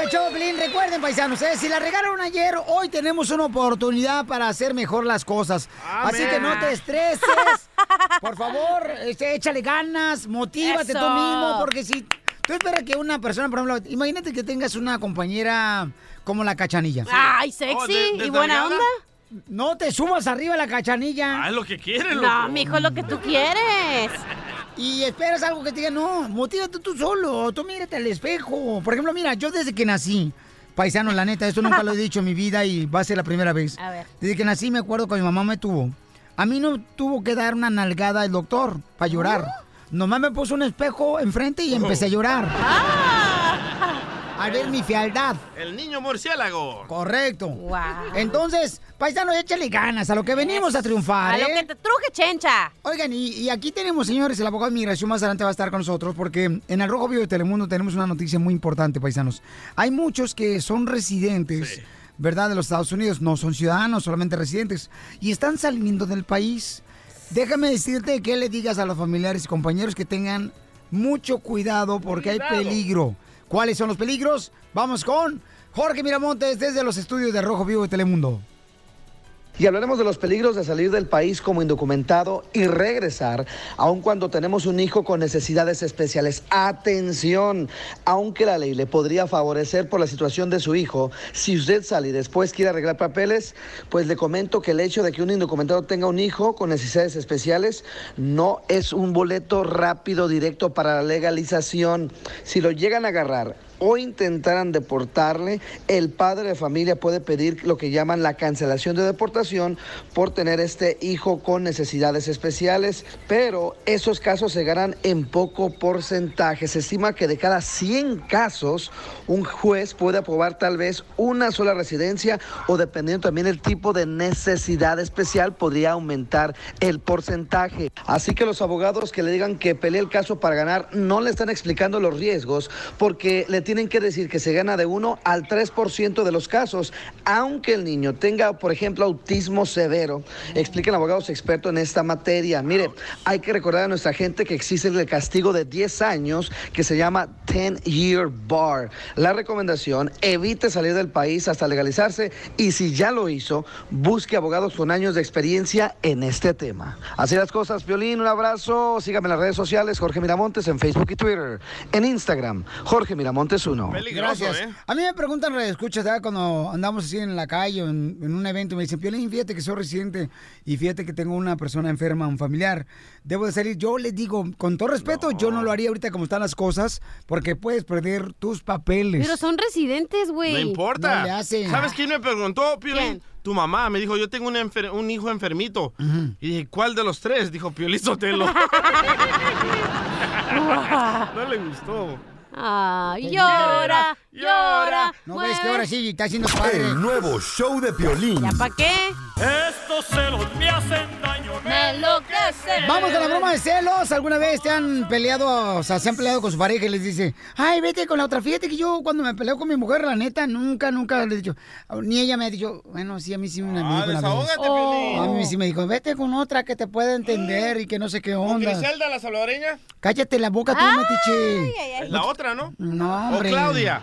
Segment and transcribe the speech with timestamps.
[0.00, 1.56] Recuerden, paisanos, ¿eh?
[1.56, 5.68] si la regaron ayer, hoy tenemos una oportunidad para hacer mejor las cosas.
[6.02, 7.68] Así que no te estreses.
[8.20, 11.00] Por favor, este, échale ganas, motívate Eso.
[11.00, 12.02] tú mismo, porque si
[12.42, 15.90] tú esperas que una persona, por ejemplo, imagínate que tengas una compañera
[16.22, 17.04] como la cachanilla.
[17.10, 18.76] Ay, sexy y buena onda.
[19.48, 21.42] No te subas arriba de la cachanilla.
[21.42, 22.48] Ah, es lo que quiere, No, loco.
[22.52, 24.10] mijo, es lo que tú quieres.
[24.78, 28.80] Y esperas algo que te diga, no, motívate tú solo, tú mírate al espejo.
[28.82, 30.32] Por ejemplo, mira, yo desde que nací,
[30.76, 33.16] paisano, la neta, esto nunca lo he dicho en mi vida y va a ser
[33.16, 33.76] la primera vez.
[33.78, 34.06] A ver.
[34.20, 35.90] Desde que nací me acuerdo cuando mi mamá me tuvo.
[36.36, 39.46] A mí no tuvo que dar una nalgada el doctor para llorar.
[39.90, 42.48] Nomás me puso un espejo enfrente y empecé a llorar.
[44.38, 45.34] A ver mi fealdad.
[45.56, 46.86] El niño murciélago.
[46.86, 47.52] Correcto.
[48.14, 51.34] Entonces, paisano, échale ganas a lo que venimos a triunfar.
[51.34, 51.54] A lo ¿eh?
[51.54, 52.72] que te truje, chencha.
[52.82, 55.70] Oigan, y, y aquí tenemos, señores, el abogado de migración más adelante va a estar
[55.70, 59.42] con nosotros porque en el Rojo Vivo de Telemundo tenemos una noticia muy importante, paisanos.
[59.74, 61.82] Hay muchos que son residentes,
[62.16, 64.88] ¿verdad?, de los Estados Unidos, no son ciudadanos, solamente residentes,
[65.20, 66.84] y están saliendo del país.
[67.30, 70.52] Déjame decirte que le digas a los familiares y compañeros que tengan
[70.92, 73.16] mucho cuidado porque hay peligro.
[73.48, 74.52] ¿Cuáles son los peligros?
[74.74, 75.40] Vamos con
[75.72, 78.40] Jorge Miramontes desde los estudios de Rojo Vivo de Telemundo.
[79.60, 83.44] Y hablaremos de los peligros de salir del país como indocumentado y regresar,
[83.76, 86.44] aun cuando tenemos un hijo con necesidades especiales.
[86.48, 87.68] Atención,
[88.04, 92.10] aunque la ley le podría favorecer por la situación de su hijo, si usted sale
[92.10, 93.56] y después quiere arreglar papeles,
[93.88, 97.16] pues le comento que el hecho de que un indocumentado tenga un hijo con necesidades
[97.16, 97.84] especiales
[98.16, 102.12] no es un boleto rápido directo para la legalización.
[102.44, 107.76] Si lo llegan a agarrar o intentaran deportarle, el padre de familia puede pedir lo
[107.76, 109.78] que llaman la cancelación de deportación
[110.14, 116.68] por tener este hijo con necesidades especiales, pero esos casos se ganan en poco porcentaje.
[116.68, 118.90] Se estima que de cada 100 casos,
[119.26, 124.06] un juez puede aprobar tal vez una sola residencia o dependiendo también el tipo de
[124.06, 127.90] necesidad especial, podría aumentar el porcentaje.
[128.06, 131.30] Así que los abogados que le digan que pelee el caso para ganar no le
[131.30, 135.46] están explicando los riesgos porque le tienen que decir que se gana de 1 al
[135.46, 136.94] 3% de los casos,
[137.26, 140.22] aunque el niño tenga, por ejemplo, autismo severo.
[140.54, 142.62] Explican abogados expertos en esta materia.
[142.62, 142.88] Mire,
[143.26, 146.96] hay que recordar a nuestra gente que existe el castigo de 10 años que se
[146.96, 148.88] llama 10 Year Bar.
[149.16, 154.72] La recomendación, evite salir del país hasta legalizarse y si ya lo hizo, busque abogados
[154.72, 156.98] con años de experiencia en este tema.
[157.18, 158.98] Así las cosas, Violín, un abrazo.
[159.02, 161.60] Sígame en las redes sociales, Jorge Miramontes en Facebook y Twitter.
[161.92, 163.92] En Instagram, Jorge Miramontes 1.
[164.14, 164.56] Gracias.
[164.60, 164.68] ¿eh?
[164.86, 168.46] A mí me preguntan, escuchas, cuando andamos así en la calle o en, en un
[168.46, 170.30] evento, me dicen, Piolín, fíjate que soy residente
[170.64, 172.86] y fíjate que tengo una persona enferma, un familiar.
[173.24, 173.76] Debo de salir.
[173.76, 177.00] Yo les digo, con todo respeto, yo no lo haría ahorita como están las cosas,
[177.26, 179.22] porque puedes perder tus papeles.
[179.26, 180.52] Pero son residentes, güey.
[180.52, 181.18] No importa.
[181.20, 181.70] No le hacen.
[181.70, 183.22] ¿Sabes quién me preguntó, Piolín?
[183.42, 185.94] Tu mamá me dijo, yo tengo un, enfer- un hijo enfermito.
[186.40, 187.50] Y dije, ¿cuál de los tres?
[187.50, 188.46] Dijo, Piolín Sotelo.
[191.34, 192.18] no le gustó.
[192.54, 195.12] Ay, llora, llora.
[195.26, 196.78] ¿No ves que ahora sí está haciendo padre?
[196.78, 198.40] El nuevo show de Piolín.
[198.42, 199.14] ¿Ya para qué?
[199.68, 201.08] Estos celos me hacen
[202.86, 204.12] Vamos con la broma de celos.
[204.12, 207.02] ¿Alguna vez te han peleado, o sea, se han peleado con su pareja y les
[207.02, 208.40] dice, ay, vete con la otra?
[208.40, 211.36] Fíjate que yo cuando me peleo con mi mujer, la neta, nunca, nunca le he
[211.38, 211.56] dicho,
[212.02, 214.30] ni ella me ha dicho, bueno, sí, a mí sí me, me Ah, dijo una
[214.38, 214.50] vez.
[214.58, 215.22] Oh.
[215.22, 218.08] A mí sí me dijo, vete con otra que te pueda entender y que no
[218.08, 218.70] sé qué ¿Con onda.
[218.72, 219.78] Griselda, la salvadoreña?
[220.00, 221.72] Cállate la boca tú, Ay, metiche.
[221.80, 222.04] ay, ay.
[222.04, 222.74] Es la otra, ¿no?
[222.78, 223.50] No, ¿O hombre.
[223.50, 224.02] Claudia?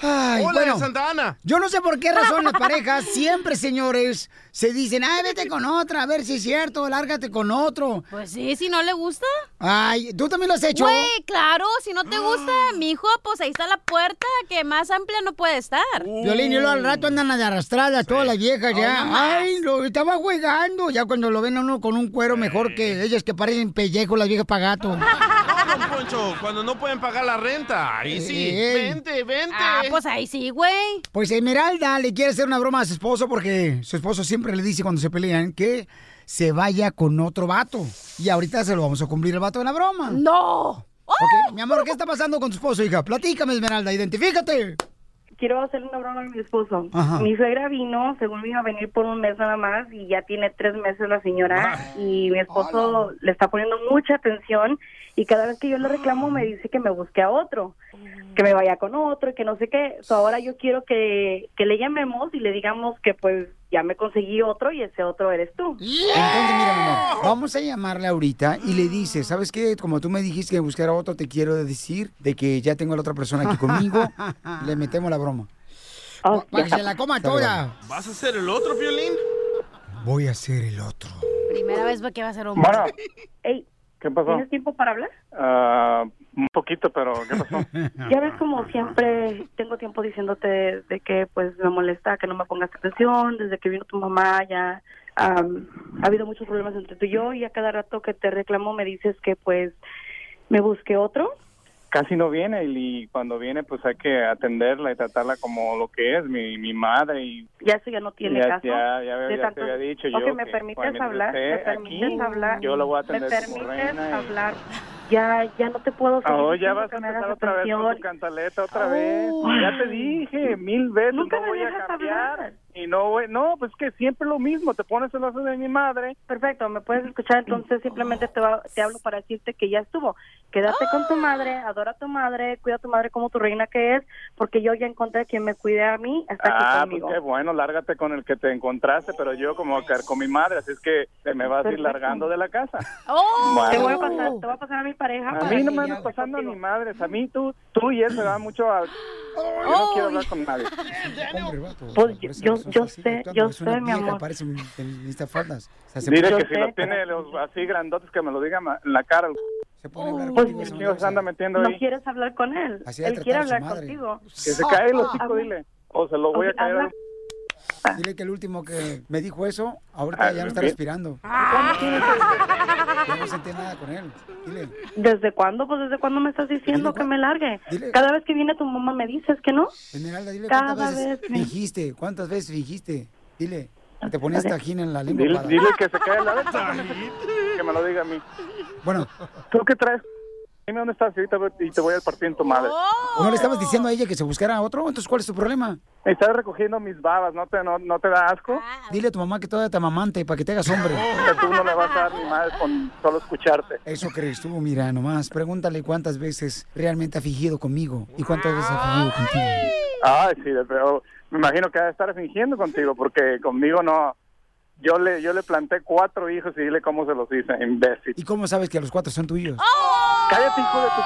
[0.00, 1.38] Ay, Hola, bueno, de Santa Ana.
[1.42, 5.64] yo no sé por qué razón las parejas siempre, señores, se dicen, ay, vete con
[5.64, 8.04] otra, a ver si es cierto, lárgate con otro.
[8.10, 9.26] Pues sí, si no le gusta.
[9.58, 10.84] Ay, ¿tú también lo has hecho?
[10.84, 14.90] Güey, claro, si no te gusta, mi hijo, pues ahí está la puerta, que más
[14.90, 15.82] amplia no puede estar.
[16.04, 19.00] Violín, y luego al rato andan de arrastradas todas las viejas ya.
[19.00, 19.22] Ay, no más.
[19.42, 20.90] Ay, lo estaba jugando.
[20.90, 24.16] Ya cuando lo ven a uno con un cuero mejor que ellas que parecen pellejo,
[24.16, 24.96] las viejas para gato.
[25.66, 27.98] No, don Poncho, cuando no pueden pagar la renta.
[27.98, 28.48] Ahí sí.
[28.48, 28.74] Ey.
[28.90, 29.56] Vente, vente.
[29.58, 31.02] Ah, pues ahí sí, güey.
[31.12, 34.62] Pues Esmeralda le quiere hacer una broma a su esposo porque su esposo siempre le
[34.62, 35.88] dice cuando se pelean que
[36.24, 37.84] se vaya con otro vato.
[38.18, 40.10] Y ahorita se lo vamos a cumplir el vato de la broma.
[40.12, 40.84] No.
[41.06, 43.02] Ok, mi amor, ¿qué está pasando con tu esposo, hija?
[43.02, 44.76] Platícame, Esmeralda, identifícate.
[45.38, 46.88] quiero hacerle una broma a mi esposo.
[46.92, 47.20] Ajá.
[47.20, 50.22] Mi suegra vino, según me iba a venir por un mes nada más, y ya
[50.22, 54.78] tiene tres meses la señora, y mi esposo le está poniendo mucha atención,
[55.18, 57.74] y cada vez que yo le reclamo me dice que me busque a otro,
[58.36, 59.96] que me vaya con otro y que no sé qué.
[60.02, 63.96] So, ahora yo quiero que, que le llamemos y le digamos que pues ya me
[63.96, 65.72] conseguí otro y ese otro eres tú.
[65.72, 69.74] Entonces, mira, mi amor, vamos a llamarle ahorita y le dices, ¿sabes qué?
[69.74, 72.92] Como tú me dijiste que buscar a otro, te quiero decir de que ya tengo
[72.92, 73.98] a la otra persona aquí conmigo.
[74.66, 75.48] le metemos la broma.
[76.22, 77.76] Oh, Para que se la coma toda.
[77.88, 79.14] ¿Vas a ser el otro, Piolín?
[80.04, 81.10] Voy a ser el otro.
[81.50, 82.70] Primera vez que va a ser hombre.
[82.70, 82.86] Bueno,
[83.42, 83.66] Ey,
[84.00, 84.30] ¿qué pasó?
[84.30, 85.10] ¿tienes tiempo para hablar?
[85.32, 86.04] Ah,
[86.36, 87.64] un poquito, pero ¿qué pasó?
[88.10, 92.44] Ya ves como siempre tengo tiempo diciéndote de que pues me molesta que no me
[92.44, 94.82] pongas atención, desde que vino tu mamá ya
[95.16, 95.66] am,
[96.02, 98.72] ha habido muchos problemas entre tú y yo y a cada rato que te reclamo
[98.72, 99.74] me dices que pues
[100.48, 101.34] me busque otro.
[101.90, 106.18] Casi no viene y cuando viene pues hay que atenderla y tratarla como lo que
[106.18, 108.66] es, mi, mi madre y Ya eso ya no tiene ya, caso.
[108.66, 111.32] ya, ya, de ya tanto- te había dicho Ok, yo ¿me que permites hablar?
[111.32, 111.66] ¿Me permites
[112.10, 112.60] aquí, hablar?
[112.60, 114.54] yo la voy a ¿Me atender como permites reina y- hablar?
[115.10, 117.86] Ya, ya no te puedo seguir Oh, ya vas a me empezar otra vez con
[117.86, 117.96] atención.
[117.96, 119.32] tu cantaleta otra vez.
[119.62, 122.18] Ya te dije mil veces, Nunca no me voy a dejas cambiar.
[122.40, 122.52] hablar.
[122.80, 126.16] Y no no, pues que siempre lo mismo, te pones el lazo de mi madre.
[126.26, 130.14] Perfecto, me puedes escuchar, entonces simplemente te, va- te hablo para decirte que ya estuvo.
[130.52, 133.66] Quédate con tu madre, adora a tu madre, cuida a tu madre como tu reina
[133.66, 134.02] que es,
[134.36, 137.08] porque yo ya encontré quien me cuide a mí hasta aquí Ah, pues conmigo.
[137.08, 140.60] qué bueno, lárgate con el que te encontraste, pero yo como que con mi madre,
[140.60, 141.82] así es que te me vas a ir Perfecto.
[141.82, 142.78] largando de la casa.
[143.08, 143.52] ¡Oh!
[143.54, 143.70] Bueno.
[143.70, 145.30] Te voy a pasar, te voy a pasar a mi pareja.
[145.30, 146.54] A mí no me andas pasando contigo.
[146.54, 148.84] ni madres, a mí tú, tú y él se va mucho a...
[148.86, 150.64] Yo no quiero hablar con nadie.
[151.94, 154.18] Pues, yo- yo- yo sé, yo Es una sé, mi vieja, amor.
[154.20, 154.56] Parece un
[155.26, 155.68] faldas.
[155.88, 158.40] O sea, se Dile que si sé, lo tiene los así grandotes que me lo
[158.40, 159.28] diga ma- en la cara.
[159.82, 161.78] se pone hablar Pues, contigo de esa ¿Qué manera, o se anda metiendo No ahí?
[161.78, 162.82] quieres hablar con él.
[162.86, 163.80] Así Él quiere hablar madre.
[163.86, 164.20] contigo.
[164.24, 165.64] Que se cae el hocico, dile.
[165.88, 166.76] O se lo voy a caer.
[166.76, 166.90] habla.
[167.96, 171.18] Dile que el último que me dijo eso, ahorita Ah, ya no está respirando.
[173.16, 174.10] No sentí nada con él.
[174.46, 174.68] Dile.
[174.96, 175.66] ¿Desde cuándo?
[175.66, 177.60] Pues desde cuándo me estás diciendo que me largue.
[177.70, 177.90] dile.
[177.90, 179.68] Cada vez que viene tu mamá me dices que no.
[179.92, 181.94] Esmeralda, dile Cada cuántas veces vez me- fingiste.
[181.94, 183.08] ¿Cuántas veces fingiste?
[183.38, 183.70] Dile.
[184.10, 185.22] Te ponías tajín en la lengua.
[185.24, 186.46] Dile, para- dile que se cae la vez.
[187.56, 188.20] Que me lo diga a mí.
[188.84, 189.06] Bueno,
[189.50, 190.02] ¿Tú qué traes?
[190.68, 192.68] Dime dónde estás ahorita y te voy a partir en tu madre.
[193.18, 194.80] ¿no le estabas diciendo a ella que se buscara a otro?
[194.80, 195.78] Entonces, ¿cuál es tu problema?
[196.04, 198.60] Estás recogiendo mis babas, ¿no te, no, no te da asco?
[198.92, 200.94] Dile a tu mamá que todavía te amamante para que te hagas hombre.
[201.40, 203.76] Tú no le vas a dar ni madre con solo escucharte.
[203.86, 205.30] Eso crees tú, mira, nomás.
[205.30, 209.44] Pregúntale cuántas veces realmente ha fingido conmigo y cuántas veces ha fingido contigo.
[210.02, 214.14] Ay, sí, pero me imagino que va a estar fingiendo contigo porque conmigo no.
[214.80, 218.14] Yo le yo le planté cuatro hijos y dile cómo se los hice, imbécil.
[218.16, 219.58] ¿Y cómo sabes que los cuatro son tuyos?
[220.30, 221.02] Cállate, hijo de tu...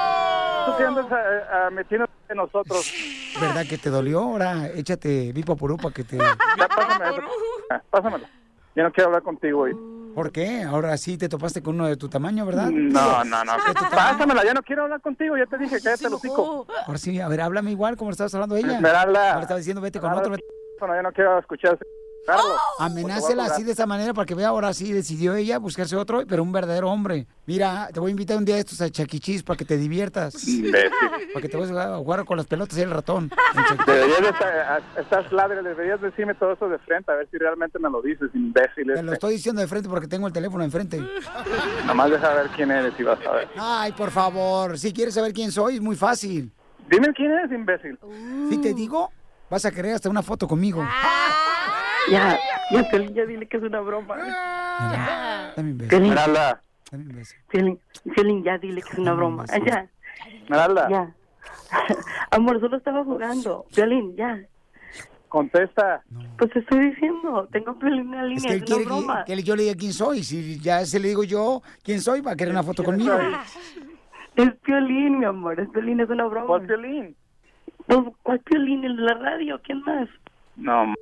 [0.67, 2.93] Tú que andas a, a metiendo en nosotros.
[3.41, 4.21] ¿Verdad que te dolió?
[4.21, 6.19] Ahora échate vipo por para que te...
[6.19, 6.37] Ya,
[6.69, 7.23] pásame eso.
[7.71, 8.27] Ah, Pásamelo.
[8.75, 9.77] Yo no quiero hablar contigo hoy.
[10.15, 10.63] ¿Por qué?
[10.63, 12.71] Ahora sí te topaste con uno de tu tamaño, ¿verdad?
[12.71, 13.53] No, no, no.
[13.91, 15.37] Pásamela, ya no quiero hablar contigo.
[15.39, 16.67] Ya te dije, cállate el hocico.
[16.87, 18.75] Ahora sí, a ver, háblame igual como le estabas hablando a ella.
[18.75, 19.31] Esmeralda.
[19.31, 20.37] Ahora estaba diciendo vete con otro.
[20.79, 21.79] Bueno, yo no quiero escuchar.
[22.27, 22.57] Carlos.
[22.79, 26.43] Amenácela así de esa manera para que vea ahora sí decidió ella buscarse otro, pero
[26.43, 27.27] un verdadero hombre.
[27.47, 30.47] Mira, te voy a invitar un día de estos a Chaquichis para que te diviertas.
[30.47, 30.91] Imbécil.
[31.33, 33.31] Para que te vayas a jugar con las pelotas y el ratón.
[33.87, 37.79] Deberías de estar, estás ladre, deberías decirme todo eso de frente, a ver si realmente
[37.79, 38.87] me lo dices, imbécil.
[38.87, 39.03] Te Este.
[39.03, 41.01] lo estoy diciendo de frente porque tengo el teléfono enfrente.
[41.87, 43.49] Nomás deja ver quién eres y vas a ver.
[43.59, 46.53] Ay, por favor, si quieres saber quién soy, es muy fácil.
[46.89, 47.99] Dime quién eres, imbécil.
[48.51, 49.11] Si te digo,
[49.51, 50.87] vas a querer hasta una foto conmigo.
[52.11, 52.39] Ya,
[52.71, 54.17] ya, Piolín, ya dile que es una broma.
[55.57, 55.91] Dame un beso.
[55.91, 57.35] Piolín, Dame un beso.
[57.49, 57.79] Piolín,
[58.15, 59.45] Piolín, ya dile que es una broma.
[59.65, 59.89] Ya,
[60.43, 61.15] Esmeralda, ya.
[62.31, 63.65] Amor, solo estaba jugando.
[63.75, 64.41] Piolín, ya.
[65.29, 66.03] contesta.
[66.39, 68.85] Pues te estoy diciendo, tengo a Piolín en la Es línea, que es, él quiere
[68.85, 69.25] una broma.
[69.25, 70.23] que, que yo le diga quién soy.
[70.23, 73.15] Si ya se le digo yo quién soy, va a querer una foto conmigo.
[74.37, 76.47] Es Piolín, mi amor, es Piolín, es una broma.
[76.47, 77.17] ¿Cuál violín?
[77.87, 78.85] Pues, ¿Cuál Piolín?
[78.85, 79.61] ¿El de la radio?
[79.63, 80.09] ¿Quién más?
[80.57, 80.95] No,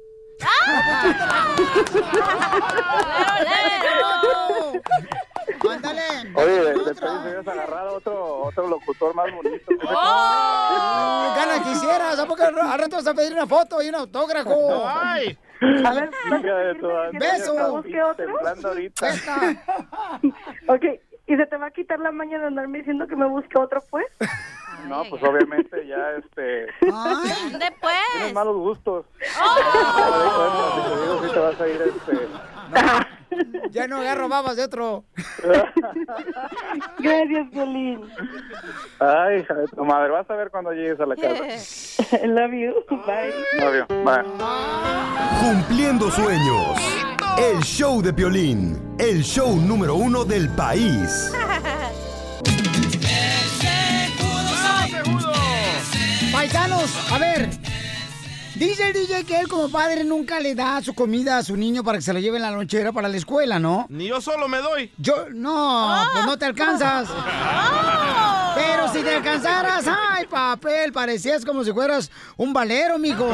[5.70, 6.02] ¡Ándale!
[6.34, 9.72] oye, de, de agarrado otro, otro locutor más bonito.
[9.88, 11.32] ¡Oh!
[11.36, 12.18] ¡Gana quisieras!
[12.18, 14.84] ¿A poco al rato vas a pedir una foto y un autógrafo?
[14.86, 15.38] ¡Ay!
[15.60, 16.74] A ver, madre,
[17.12, 17.76] Beso.
[17.76, 18.24] ¿Busque otro?
[18.24, 19.08] temblando ahorita.
[20.68, 20.84] ok,
[21.30, 23.82] ¿y se te va a quitar la maña de andarme diciendo que me busque otro,
[23.90, 24.06] pues?
[24.88, 28.32] No, pues obviamente ya este ¿Dónde tienes pues?
[28.32, 29.04] malos gustos.
[29.38, 29.56] ¡Oh!
[30.74, 32.28] Si te digo si te vas a ir este
[33.70, 35.04] Ya no agarro babas de otro.
[36.98, 38.00] Gracias, Violín.
[38.98, 40.10] Ay, tu madre.
[40.10, 42.16] Vas a ver cuando llegues a la casa.
[42.26, 42.74] Love you.
[43.06, 43.32] Bye.
[43.58, 44.04] Love you.
[44.04, 44.24] Bye.
[45.40, 46.78] Cumpliendo sueños.
[47.38, 48.96] El show de Piolín.
[48.98, 51.32] El show número uno del país.
[56.32, 57.50] Paisanos, a ver,
[58.60, 61.82] Dice el DJ que él como padre nunca le da su comida a su niño
[61.82, 63.86] para que se lo lleve en la lonchera para la escuela, ¿no?
[63.88, 64.92] Ni yo solo me doy.
[64.98, 67.08] Yo, no, pues no te alcanzas.
[68.54, 73.26] Pero si te alcanzaras, ay, papel, parecías como si fueras un valero, mijo.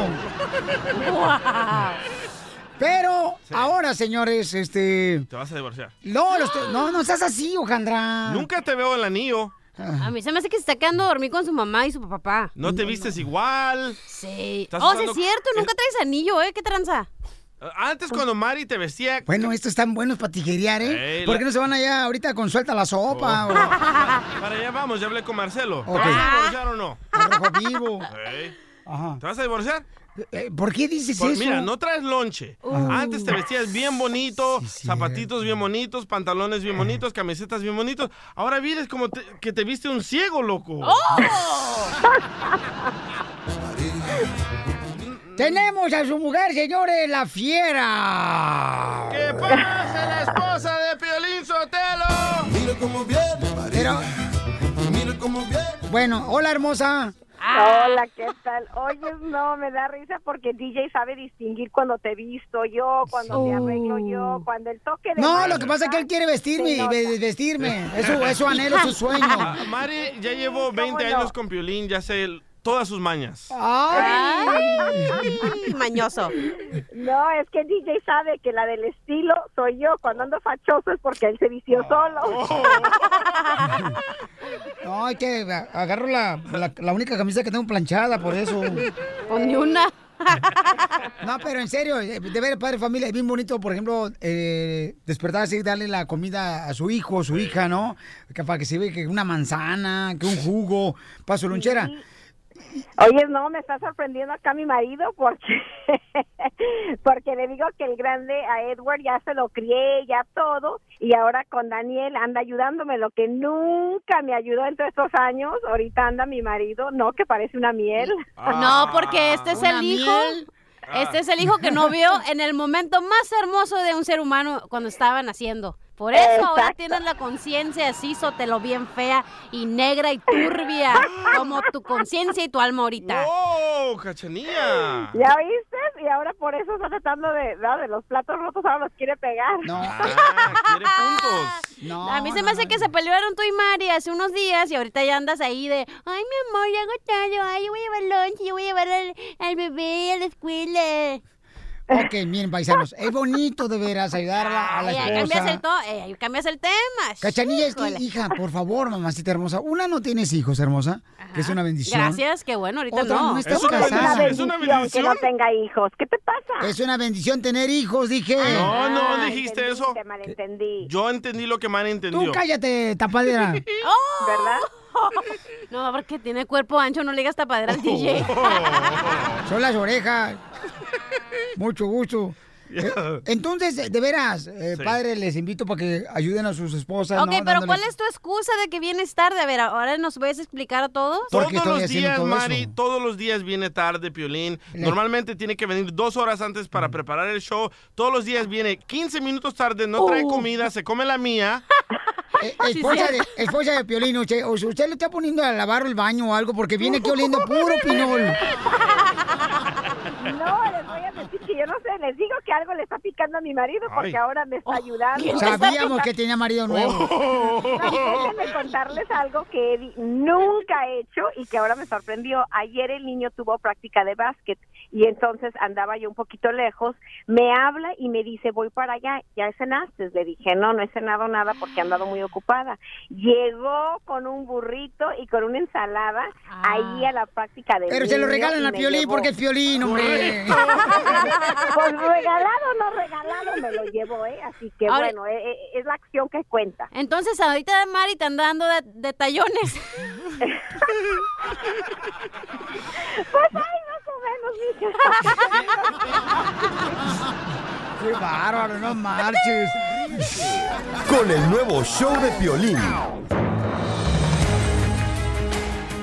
[2.79, 5.25] Pero ahora, señores, este...
[5.29, 5.91] Te vas a divorciar.
[6.03, 8.29] No, los te- no, no seas así, Ojandra.
[8.31, 9.51] Nunca te veo el anillo.
[9.77, 11.91] A mí se me hace que se está quedando a dormir con su mamá y
[11.91, 12.51] su papá.
[12.55, 13.95] No te vistes igual.
[14.07, 14.63] Sí.
[14.63, 16.51] Estás Oh, sí es cierto, nunca traes anillo, ¿eh?
[16.53, 17.09] ¿Qué tranza?
[17.75, 19.23] Antes cuando Mari te vestía...
[19.25, 21.19] Bueno, estos están buenos para tijerear, ¿eh?
[21.21, 23.47] Ey, ¿Por la- qué no se van allá ahorita con suelta la sopa?
[23.47, 23.49] o-
[24.41, 25.83] Para allá vamos, ya hablé con Marcelo.
[25.83, 26.97] ¿Te vas a divorciar o no?
[27.11, 27.99] rojo vivo.
[28.31, 28.55] Ey.
[28.85, 29.17] Ajá.
[29.19, 29.83] ¿Te vas a divorciar?
[30.31, 31.39] Eh, ¿Por qué dices Por- eso?
[31.39, 32.57] mira, no traes lonche.
[32.89, 38.09] Antes te vestías bien bonito, zapatitos bien bonitos, pantalones bien bonitos, camisetas bien bonitos.
[38.35, 40.79] Ahora vienes como te- que te viste un ciego, loco.
[45.35, 49.07] Tenemos a su mujer, señores, la fiera.
[49.11, 49.55] ¿Qué pasa,
[50.07, 52.05] la esposa de Piolín Sotelo?
[52.51, 53.99] Mira cómo viene, Pero,
[54.91, 55.63] mira cómo viene.
[55.91, 57.13] bueno, hola, hermosa.
[57.39, 58.65] Hola, ¿qué tal?
[58.75, 63.53] Oye, no, me da risa porque DJ sabe distinguir cuando te visto yo, cuando me
[63.55, 65.21] arreglo yo, cuando el toque de...
[65.21, 67.85] No, Mari lo que pasa es que él quiere vestirme y vestirme.
[67.95, 69.25] Es su, es su anhelo, es su sueño.
[69.29, 71.17] Ah, Mari ya llevo 20 no?
[71.17, 73.47] años con Piolín, ya sé el- todas sus mañas.
[73.55, 75.39] Ay,
[75.77, 76.29] mañoso.
[76.93, 79.95] No, es que DJ sabe que la del estilo soy yo.
[80.01, 82.45] Cuando ando fachoso es porque él se vistió solo.
[84.83, 85.41] No, hay que
[85.73, 88.61] agarro la, la, la única camisa que tengo planchada, por eso.
[89.27, 89.87] Pues ni una.
[91.25, 94.09] No, pero en serio, eh, de ver padre de familia, es bien bonito, por ejemplo,
[94.21, 97.97] eh, despertarse y darle la comida a su hijo, su hija, ¿no?
[98.33, 100.95] Que para que se ve que una manzana, que un jugo,
[101.25, 101.89] para su lonchera.
[103.05, 105.61] Oye, no, me está sorprendiendo acá mi marido porque
[107.03, 111.13] porque le digo que el grande a Edward ya se lo crié, ya todo, y
[111.13, 116.07] ahora con Daniel anda ayudándome, lo que nunca me ayudó en todos estos años, ahorita
[116.07, 118.13] anda mi marido, no, que parece una miel.
[118.37, 120.11] No, porque este es Una el hijo.
[120.11, 120.47] miel.
[120.93, 124.19] Este es el hijo que no vio en el momento más hermoso de un ser
[124.21, 125.77] humano cuando estaba naciendo.
[125.97, 130.93] Por eso ahora tienes la conciencia así, sótelo bien fea y negra y turbia,
[131.35, 133.25] como tu conciencia y tu alma ahorita.
[133.27, 135.09] ¡Oh, cachanilla!
[135.15, 135.77] ¿Ya oíste?
[136.03, 137.77] Y ahora por eso está tratando de, ¿no?
[137.79, 139.57] de los platos rotos, ahora los quiere pegar.
[139.65, 141.77] No, Ah, quiere puntos.
[141.81, 142.13] no.
[142.13, 142.83] A mí se no, me hace no, que no.
[142.83, 145.85] se pelearon tú y Mari hace unos días y ahorita ya andas ahí de, ay,
[146.05, 149.15] mi amor, ya agotado, ay, yo voy a llevar lunch, yo voy a llevar al,
[149.39, 151.21] al bebé a la escuela.
[151.89, 155.41] Ok, miren, paisanos, es bonito de veras ayudar a la, a la Ay, ahí cambias
[155.45, 155.59] el, esposa.
[155.61, 156.73] to eh, ahí cambias el tema.
[157.21, 159.61] Cachanilla, es que, hija, por favor, mamacita hermosa.
[159.61, 161.01] Una, no tienes hijos, hermosa,
[161.33, 162.01] que es una bendición.
[162.01, 163.33] Gracias, qué bueno, ahorita Otra, no.
[163.33, 164.27] no estás es casada.
[164.27, 165.91] ¿Es una bendición que no tenga hijos.
[165.97, 166.67] ¿Qué te pasa?
[166.67, 168.35] Es una bendición tener hijos, dije.
[168.35, 169.93] No, no Ah, dijiste eso.
[169.93, 173.51] Te malentendí, Yo entendí lo que Mari Tú cállate, tapadera.
[174.27, 174.59] ¿verdad?
[175.69, 178.25] No, porque tiene cuerpo ancho, no le digas tapadera al DJ.
[179.47, 180.35] Son las orejas.
[181.57, 182.33] Mucho gusto.
[182.69, 184.83] Eh, Entonces, de veras, eh, Sí.
[184.83, 187.17] padre, les invito para que ayuden a sus esposas.
[187.23, 187.45] ok, ¿no?
[187.45, 189.39] pero ¿cuál es tu excusa de que vienes tarde?
[189.39, 191.21] A ver, ahora nos puedes explicar a todos.
[191.31, 192.71] Porque Todos los días, todo Mari, eso.
[192.75, 194.59] todos los días viene tarde, Piolín.
[194.73, 197.69] Le- Normalmente tiene que venir dos horas antes para preparar el show.
[197.95, 200.27] Todos los días viene 15 minutos tarde, no trae Oh.
[200.27, 201.63] comida, se come la mía.
[202.43, 205.87] Eh, esposa, de, esposa de Piolín, usted, o sea, usted le está poniendo a lavar
[205.87, 208.21] el baño o algo porque viene aquí oliendo puro pinol.
[210.23, 213.37] No, les voy a que yo no sé, les digo que algo le está picando
[213.37, 214.15] a mi marido porque Ay.
[214.15, 215.37] ahora me está ayudando.
[215.39, 216.91] Sabíamos que tenía marido nuevo.
[216.93, 222.45] No, déjenme contarles algo que Eddie nunca ha hecho y que ahora me sorprendió.
[222.51, 224.59] Ayer el niño tuvo práctica de básquet
[224.91, 226.95] y entonces andaba yo un poquito lejos.
[227.25, 229.21] Me habla y me dice, voy para allá.
[229.35, 230.09] ¿Ya cenaste?
[230.13, 232.79] Le dije, no, no he cenado nada porque he andado muy ocupada.
[233.09, 236.61] Llegó con un burrito y con una ensalada Ah.
[236.73, 240.45] ahí a la práctica de Pero se lo regalan a Piolín porque es Piolín, hombre.
[241.73, 244.39] Pues regalado no regalado me lo llevo, ¿eh?
[244.43, 246.87] Así que Ahora- bueno, eh, eh, es la acción que cuenta.
[246.91, 249.79] Entonces, ahorita Mari te anda dando de, detallones.
[253.31, 254.89] Pues ay, más o menos, mija.
[258.03, 259.69] Qué bárbaro, no marches.
[261.09, 262.77] Con el nuevo show de Piolín.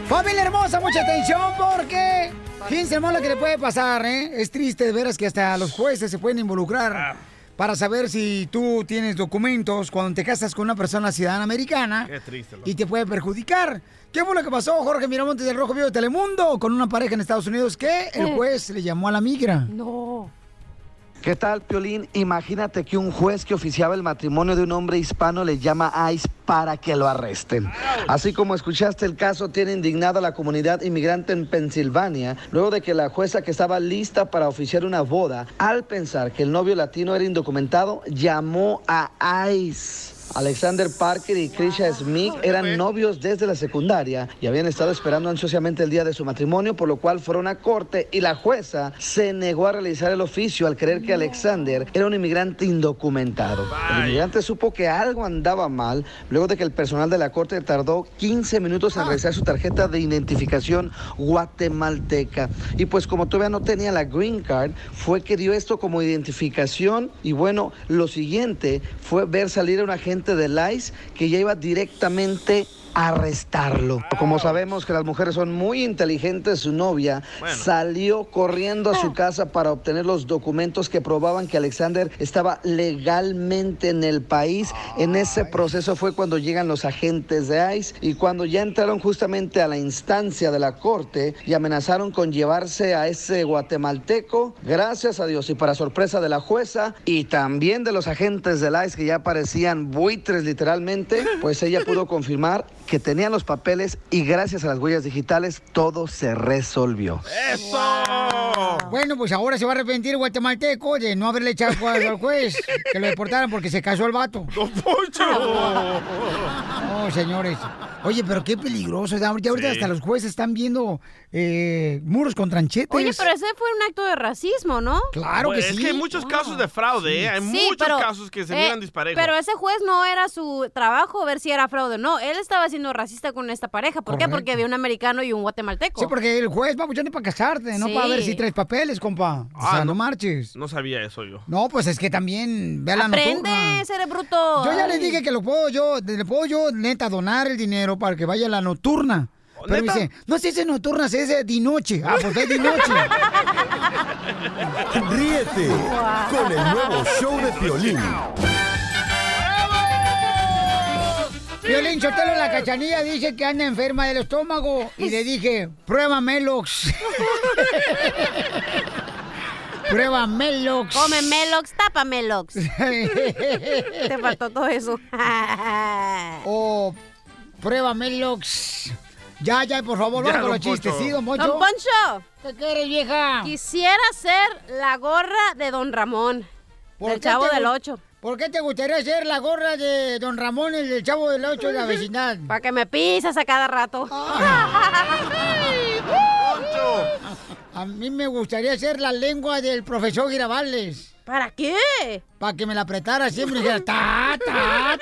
[0.09, 2.33] Familia hermosa, mucha atención porque
[2.69, 4.41] fíjense lo que le puede pasar, ¿eh?
[4.41, 7.17] Es triste de veras que hasta los jueces se pueden involucrar.
[7.57, 12.19] para saber si tú tienes documentos cuando te casas con una persona ciudadana americana Qué
[12.19, 12.57] triste.
[12.57, 12.69] loco.
[12.69, 13.81] y te puede perjudicar.
[14.13, 17.15] ¿Qué fue lo que pasó, Jorge Miramontes del Rojo Vivo de Telemundo, con una pareja
[17.15, 19.61] en Estados Unidos que el juez le llamó a la migra?
[19.71, 20.31] No.
[21.25, 22.07] ¿Qué tal, Piolín?
[22.13, 26.13] Imagínate que un juez que oficiaba el matrimonio de un hombre hispano le llama a
[26.13, 27.73] ICE para que lo arresten.
[28.09, 32.83] Así como escuchaste el caso, tiene indignada a la comunidad inmigrante en Pensilvania, luego de
[32.83, 36.75] que la jueza que estaba lista para oficiar una boda, al pensar que el novio
[36.75, 39.11] latino era indocumentado, llamó a
[39.51, 40.14] ICE.
[40.35, 45.83] Alexander Parker y Krisha Smith eran novios desde la secundaria y habían estado esperando ansiosamente
[45.83, 49.33] el día de su matrimonio, por lo cual fueron a corte y la jueza se
[49.33, 53.67] negó a realizar el oficio al creer que Alexander era un inmigrante indocumentado.
[53.91, 57.61] El inmigrante supo que algo andaba mal luego de que el personal de la corte
[57.61, 62.51] tardó 15 minutos en revisar su tarjeta de identificación guatemalteca.
[62.77, 67.11] Y pues como todavía no tenía la green card, fue que dio esto como identificación
[67.23, 71.55] y bueno, lo siguiente fue ver salir a un agente del ICE que ya iba
[71.55, 74.03] directamente arrestarlo.
[74.19, 77.23] Como sabemos que las mujeres son muy inteligentes, su novia
[77.57, 83.89] salió corriendo a su casa para obtener los documentos que probaban que Alexander estaba legalmente
[83.89, 84.73] en el país.
[84.97, 89.61] En ese proceso fue cuando llegan los agentes de ICE y cuando ya entraron justamente
[89.61, 95.27] a la instancia de la corte y amenazaron con llevarse a ese guatemalteco, gracias a
[95.27, 99.05] Dios y para sorpresa de la jueza y también de los agentes del ICE que
[99.07, 104.69] ya parecían buitres literalmente, pues ella pudo confirmar que tenían los papeles y gracias a
[104.69, 107.21] las huellas digitales todo se resolvió.
[107.53, 108.03] ¡Eso!
[108.91, 112.57] Bueno, pues ahora se va a arrepentir el guatemalteco de no haberle echado al juez
[112.93, 114.47] que lo deportaran porque se casó el vato.
[114.55, 115.25] ¡Don Poncho!
[116.89, 117.59] No, señores.
[118.05, 119.17] Oye, pero qué peligroso.
[119.17, 119.67] Ya ahorita Sí.
[119.67, 121.01] hasta los jueces están viendo
[121.33, 122.89] eh, muros con tranchetes.
[122.91, 125.01] Oye, pero ese fue un acto de racismo, ¿no?
[125.13, 127.29] Claro Pues, Es que hay muchos casos de fraude, ¿eh?
[127.29, 129.21] Hay Sí, muchos pero, casos que se eh, miran disparejos.
[129.21, 132.19] Pero ese juez no era su trabajo ver si era fraude o no.
[132.19, 134.03] Él estaba siendo racista con esta pareja.
[134.03, 134.29] ¿Por qué?
[134.29, 136.01] Porque había un americano y un guatemalteco.
[136.01, 137.95] Sí, porque el juez va buscando para casarte, no Sí.
[137.95, 139.47] para ver si traes papeles, compa.
[139.55, 140.57] O sea, Ah, no marches.
[140.57, 141.39] No sabía eso yo.
[141.47, 143.85] No, pues es que también, vea la Aprende, nocturna.
[143.85, 144.65] cerebruto.
[144.65, 147.97] Yo ya le dije que lo puedo yo, le puedo yo, neta, donar el dinero
[147.99, 149.29] para que vaya a la nocturna.
[149.67, 149.95] Pero ¿neta?
[149.95, 152.03] dice, no se dice nocturna, se dice dinoche.
[152.05, 152.93] Ah, pues es dinoche.
[155.11, 155.69] Ríete
[156.31, 157.99] con el nuevo show de Piolín.
[161.67, 164.91] Violín Sotelo, la cachanilla dice que anda enferma del estómago.
[164.99, 166.93] Y le dije, prueba Melox.
[169.89, 170.95] prueba Melox.
[170.95, 172.55] Come Melox, tapa Melox.
[172.79, 175.01] Te faltó todo eso.
[176.45, 176.95] o
[177.61, 178.93] prueba Melox.
[179.41, 180.95] Ya, ya, por favor, vamos con los chistes.
[180.99, 181.47] ¿sí, don Poncho?
[181.47, 182.25] Don Poncho.
[182.43, 183.43] ¿Qué quieres, vieja?
[183.43, 186.47] Quisiera ser la gorra de Don Ramón.
[186.99, 187.99] ¿Por Del qué Chavo te del Ocho.
[188.25, 191.67] ¿Por qué te gustaría ser la gorra de don Ramón, el del Chavo del Ocho
[191.67, 192.39] de la vecindad?
[192.47, 194.09] Para que me pisas a cada rato.
[197.75, 201.15] A mí me gustaría ser la lengua del profesor Girabales.
[201.27, 201.77] ¿Para qué?
[202.39, 204.99] Para que me la apretara siempre y dijera, ta, ta,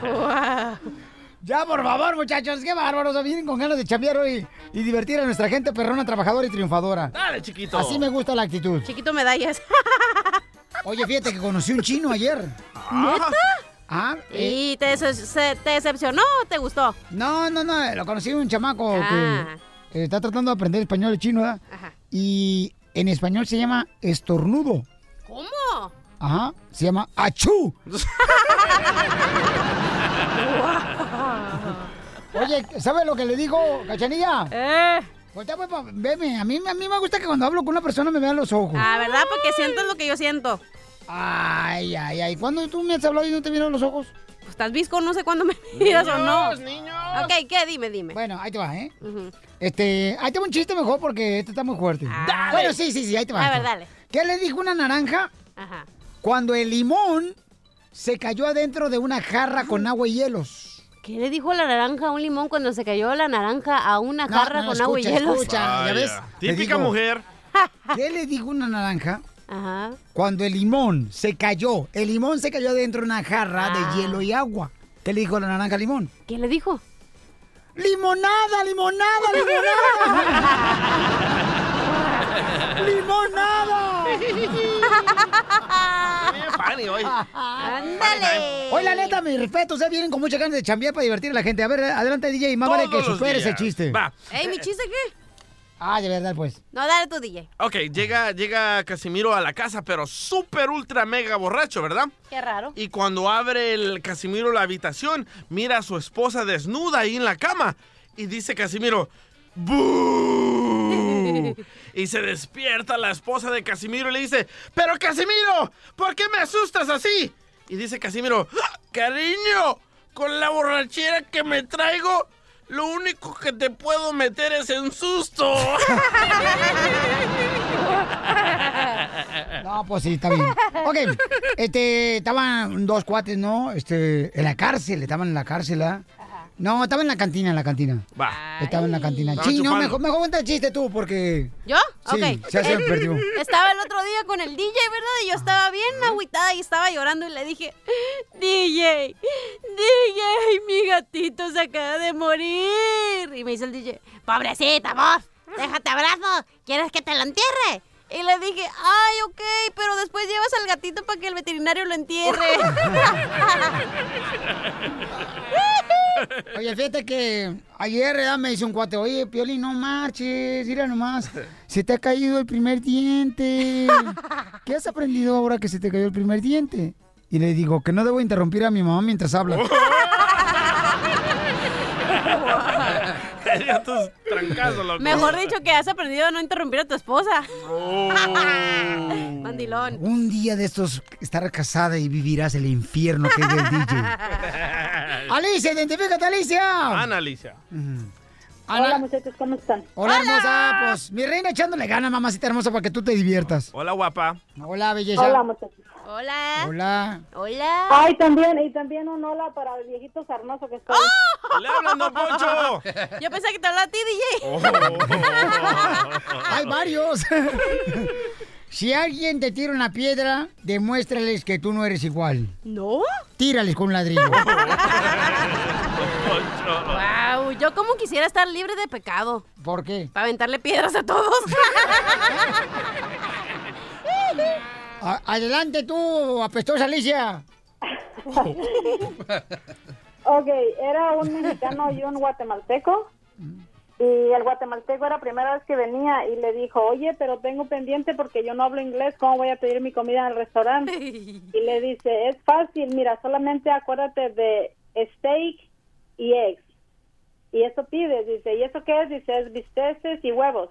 [0.00, 0.80] ta.
[1.42, 3.22] Ya, por favor, muchachos, qué bárbaros.
[3.22, 7.08] Vienen con ganas de chambear hoy y divertir a nuestra gente perrona, trabajadora y triunfadora.
[7.08, 7.76] Dale, chiquito.
[7.76, 8.82] Así me gusta la actitud.
[8.82, 9.60] Chiquito medallas.
[10.84, 12.38] Oye, fíjate que conocí un chino ayer.
[12.92, 13.30] ¿Neta?
[13.88, 16.94] Ah, eh, ¿Y te, dece- se- te decepcionó o te gustó?
[17.10, 19.46] No, no, no, lo conocí un chamaco Ah.
[19.92, 21.60] que está tratando de aprender español y chino, ¿verdad?
[21.70, 21.92] Ajá.
[22.10, 24.82] Y en español se llama estornudo.
[25.26, 25.92] ¿Cómo?
[26.18, 27.74] Ajá, se llama achú.
[32.34, 34.46] Oye, ¿sabes lo que le digo, cachanilla?
[34.50, 35.00] Eh.
[35.34, 36.38] Voltea, pues, pa- veme.
[36.38, 38.52] A mí, a mí me gusta que cuando hablo con una persona me vean los
[38.52, 38.74] ojos.
[38.78, 39.22] Ah, ¿verdad?
[39.28, 40.60] Porque sientes lo que yo siento.
[41.08, 42.36] Ay, ay, ay.
[42.36, 44.06] ¿Cuándo tú me has hablado y no te vieron los ojos?
[44.38, 46.52] Pues estás visco, no sé cuándo me miras o no.
[46.54, 46.94] Niños, niños.
[47.24, 47.66] Ok, ¿qué?
[47.66, 48.14] Dime, dime.
[48.14, 48.92] Bueno, ahí te va, ¿eh?
[49.00, 49.30] Ujú.
[49.60, 52.06] Este, ahí te va un chiste mejor porque este está muy fuerte.
[52.06, 52.52] Dale.
[52.52, 53.46] Bueno, sí, sí, sí, ahí te va.
[53.46, 53.86] A ver, dale.
[54.10, 55.84] ¿Qué le dijo una naranja Ajá.
[56.20, 57.34] cuando el limón
[57.90, 60.73] se cayó adentro de una jarra con agua y hielos?
[61.04, 64.26] ¿Qué le dijo la naranja a un limón cuando se cayó la naranja a una
[64.26, 65.36] No, jarra no, con agua y hielos?
[65.36, 66.10] escucha, ¿ya ves?
[66.38, 66.88] Típica digo.
[66.88, 67.20] mujer.
[67.94, 69.90] ¿Qué le dijo una naranja Ajá.
[70.14, 71.88] cuando el limón se cayó?
[71.92, 73.70] El limón se cayó adentro de una jarra Ah.
[73.94, 74.70] de hielo y agua.
[75.04, 76.08] ¿Qué le dijo la naranja al limón?
[76.26, 76.80] ¿Qué le dijo?
[77.74, 81.40] ¡Limonada, limonada, limonada!
[82.82, 84.04] ¡Limonada!
[86.68, 87.04] Funny hoy.
[87.32, 88.70] ¡Ándale!
[88.72, 91.34] Hoy, la neta, mi respeto, ustedes vienen con mucha ganas de chambear para divertir a
[91.34, 91.62] la gente.
[91.62, 93.92] A ver, adelante, DJ, más vale que superes ese chiste.
[93.92, 94.12] Va.
[94.30, 95.14] ¿Ey, mi chiste qué?
[95.78, 96.62] Ah, de verdad, pues.
[96.72, 97.48] No, dale tu DJ.
[97.58, 102.06] Ok, llega, llega Casimiro a la casa, pero súper ultra mega borracho, ¿verdad?
[102.30, 102.72] Qué raro.
[102.74, 107.36] Y cuando abre el Casimiro la habitación, mira a su esposa desnuda ahí en la
[107.36, 107.76] cama.
[108.16, 109.08] Y dice Casimiro,
[109.54, 111.54] ¡Bú!
[111.94, 115.72] Y se despierta la esposa de Casimiro y le dice, ¡Pero Casimiro!
[115.96, 117.32] ¿Por qué me asustas así?
[117.68, 119.78] Y dice Casimiro, "Ah, cariño,
[120.12, 122.28] con la borrachera que me traigo,
[122.68, 125.54] lo único que te puedo meter es en susto.
[129.64, 130.46] No, pues sí, está bien.
[130.84, 130.96] Ok,
[131.56, 133.72] este, estaban dos cuates, ¿no?
[133.72, 136.02] Este, en la cárcel, estaban en la cárcel, ¿ah?
[136.56, 138.00] No, estaba en la cantina, en la cantina.
[138.18, 138.30] Va.
[138.60, 139.34] Estaba en la cantina.
[139.42, 141.50] Sí, no, mejor, mejor cuenta el chiste tú, porque...
[141.66, 141.76] ¿Yo?
[142.12, 142.20] Sí, ok.
[142.50, 143.16] ya se me Eh, perdió.
[143.40, 145.08] Estaba el otro día con el DJ, ¿verdad?
[145.24, 147.74] Y yo estaba bien agüitada y estaba llorando y le dije,
[148.40, 153.34] DJ, DJ, mi gatito se acaba de morir.
[153.34, 155.24] Y me dice el DJ, pobrecita vos,
[155.56, 157.82] déjate abrazo, ¿quieres que te lo entierre?
[158.10, 159.40] Y le dije, ay, ok,
[159.74, 162.38] pero después llevas al gatito para que el veterinario lo entierre.
[166.56, 168.38] Oye, fíjate que ayer ¿verdad?
[168.38, 171.30] me dice un cuate, oye, Pioli, no marches, mira nomás,
[171.66, 173.86] se te ha caído el primer diente.
[174.64, 176.94] ¿Qué has aprendido ahora que se te cayó el primer diente?
[177.30, 179.58] Y le digo que no debo interrumpir a mi mamá mientras habla.
[183.58, 185.02] Sería tus trancazos, loco.
[185.02, 187.42] Mejor dicho que has aprendido a no interrumpir a tu esposa.
[187.68, 188.12] Oh.
[189.42, 189.98] Mandilón.
[190.00, 193.96] Un día de estos estarás casada y vivirás el infierno que es el DJ.
[195.30, 197.02] Alicia, identifícate, Alicia.
[197.02, 197.54] Ana Alicia.
[198.66, 199.84] Hola, muchachos, ¿cómo están?
[199.94, 200.80] Hola, hermosa.
[200.88, 203.70] Pues mi reina echándole ganas, mamacita hermosa, para que tú te diviertas.
[203.72, 204.40] Hola, guapa.
[204.62, 205.22] Hola, belleza.
[205.22, 205.84] Hola, muchachos.
[206.06, 206.66] Hola.
[206.68, 207.20] Hola.
[207.34, 207.86] Hola.
[207.90, 211.62] Ay, también, y también un hola para el viejito sarnoso que está ahí.
[211.62, 212.82] ¡Le hablan, don Poncho!
[213.20, 214.60] Yo pensé que te hablaba a ti, DJ.
[216.46, 217.24] Hay varios.
[218.68, 222.48] si alguien te tira una piedra, demuéstrales que tú no eres igual.
[222.64, 223.00] ¿No?
[223.36, 224.22] Tírales con un ladrillo.
[226.64, 229.44] Wow, yo como quisiera estar libre de pecado.
[229.62, 230.08] ¿Por qué?
[230.12, 231.44] Para aventarle piedras a todos.
[235.04, 237.42] A- adelante tú, apestosa Alicia.
[240.26, 240.48] Ok,
[240.80, 243.10] era un mexicano y un guatemalteco.
[243.98, 247.66] Y el guatemalteco era la primera vez que venía y le dijo, oye, pero tengo
[247.66, 250.92] pendiente porque yo no hablo inglés, ¿cómo voy a pedir mi comida en el restaurante?
[250.98, 254.74] Y le dice, es fácil, mira, solamente acuérdate de
[255.18, 255.56] steak
[256.16, 256.64] y eggs.
[257.52, 259.08] Y eso pides, dice, ¿y eso qué es?
[259.10, 260.70] Dice, es bisteces y huevos.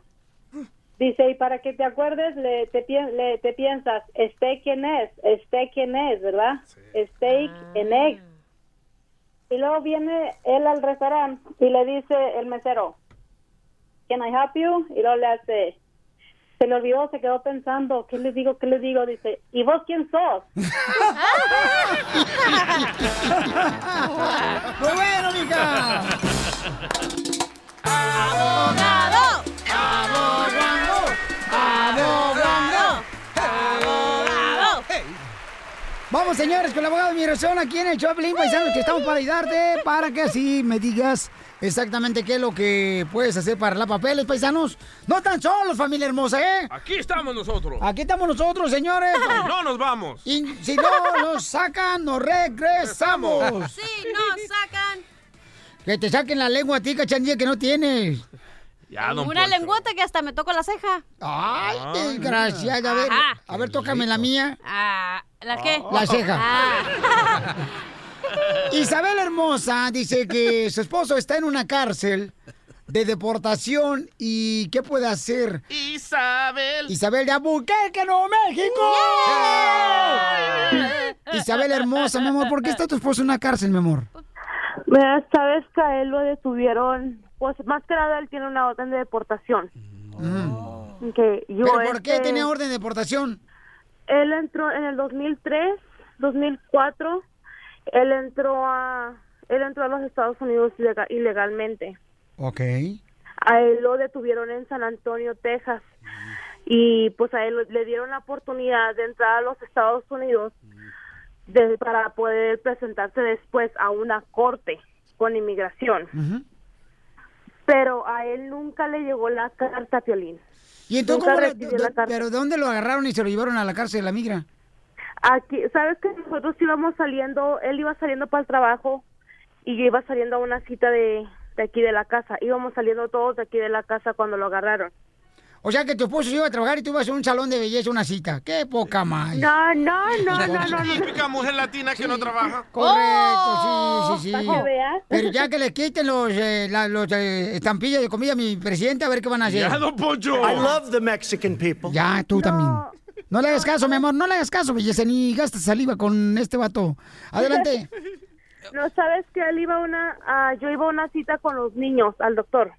[1.00, 4.04] Dice, y para que te acuerdes, le, te, le- te piensas,
[4.36, 5.10] steak en es,
[5.48, 6.54] steak en es, ¿verdad?
[6.94, 8.24] Steak en eggs.
[9.50, 12.96] Y luego viene él al restaurante y le dice el mesero,
[14.10, 14.86] Can I help you?
[14.96, 15.80] Y luego le hace,
[16.60, 19.06] se le olvidó, se quedó pensando, ¿qué le digo, qué le digo?
[19.06, 20.44] Dice, ¿y vos quién sos?
[24.80, 26.02] ¡Muy bueno, mija!
[27.84, 29.44] ¡Abogado!
[29.74, 30.83] ¡Abogado!
[31.64, 33.04] ¡Abogado!
[33.36, 34.84] ¡Abogado!
[36.12, 39.18] Vamos, señores, con el abogado de migración aquí en el Choplin, paisanos, que estamos para
[39.18, 43.88] ayudarte, para que así me digas exactamente qué es lo que puedes hacer para la
[43.88, 44.78] papeles, paisanos.
[45.08, 46.68] No tan solos, familia hermosa, ¿eh?
[46.70, 47.80] Aquí estamos nosotros.
[47.82, 49.16] Aquí estamos nosotros, señores.
[49.16, 50.22] Y no nos vamos.
[50.26, 53.72] Y si no nos sacan, nos regresamos.
[53.72, 55.00] Sí, nos sacan.
[55.84, 58.20] Que te saquen la lengua a ti, cachanilla, que no tienes.
[58.94, 59.58] Ya, don Una Poncho.
[59.58, 61.04] lengüota que hasta me toco la ceja.
[61.20, 62.92] Ay, desgraciada.
[62.92, 63.42] A ver, Ajá.
[63.48, 64.60] a ver, tócame la mía.
[64.64, 65.82] Ah, ¿La qué?
[65.92, 66.38] La ceja.
[66.40, 67.56] Ah.
[68.72, 72.34] Isabel Hermosa dice que su esposo está en una cárcel
[72.88, 75.64] de deportación y ¿qué puede hacer?
[75.70, 76.86] Isabel.
[76.90, 78.82] Isabel de Albuquerque, Nuevo México.
[81.34, 84.04] Isabel Hermosa, mi amor, ¿por qué está tu esposo en una cárcel, mi amor?
[84.86, 88.90] Esta vez que a él lo detuvieron, pues más que nada él tiene una orden
[88.90, 89.70] de deportación.
[91.14, 93.42] Que yo, ¿Pero por qué este, tiene orden de deportación?
[94.08, 95.78] Él entró en el 2003,
[96.20, 97.22] 2004,
[97.88, 99.14] él entró a
[99.50, 101.98] él entró a los Estados Unidos ilega- ilegalmente.
[102.38, 102.62] Ok.
[103.46, 105.82] A él lo detuvieron en San Antonio, Texas.
[106.66, 110.54] Y pues a él le dieron la oportunidad de entrar a los Estados Unidos
[111.48, 114.80] de- para poder presentarse después a una corte
[115.18, 116.08] con inmigración.
[117.66, 120.40] Pero a él nunca le llegó la carta, Piolín.
[120.90, 121.38] ¿Y entonces cómo
[121.78, 124.12] do- pero de dónde lo agarraron y se lo llevaron a la cárcel de la
[124.12, 124.46] migra?
[125.22, 129.04] Aquí, ¿sabes que nosotros íbamos saliendo, él iba saliendo para el trabajo
[129.64, 132.38] y yo iba saliendo a una cita de, de aquí de la casa.
[132.42, 134.92] Íbamos saliendo todos de aquí de la casa cuando lo agarraron.
[135.66, 137.50] O sea que tu esposo se iba a trabajar y tú ibas a un salón
[137.50, 138.42] de belleza, una cita.
[138.42, 139.38] ¡Qué poca más!
[139.38, 140.84] No, no, no, no, no.
[140.84, 140.94] no.
[140.94, 142.66] Típica mujer latina que no trabaja.
[142.72, 144.32] Correcto, sí, sí, sí.
[144.46, 145.04] Para que veas.
[145.08, 148.58] Pero ya que le quiten los, eh, la- los eh, estampillas de comida a mi
[148.58, 149.62] presidente, a ver qué van a hacer.
[149.62, 150.36] Ya, don Poncho.
[150.36, 151.90] I love the Mexican people.
[151.94, 152.70] Ya, tú también.
[153.30, 156.38] No le hagas caso, mi amor, no le hagas caso, belleza, ni gastes saliva con
[156.38, 156.98] este vato.
[157.32, 157.90] Adelante.
[158.74, 162.16] No sabes que él iba una, ah, yo iba a una cita con los niños
[162.20, 162.72] al doctor.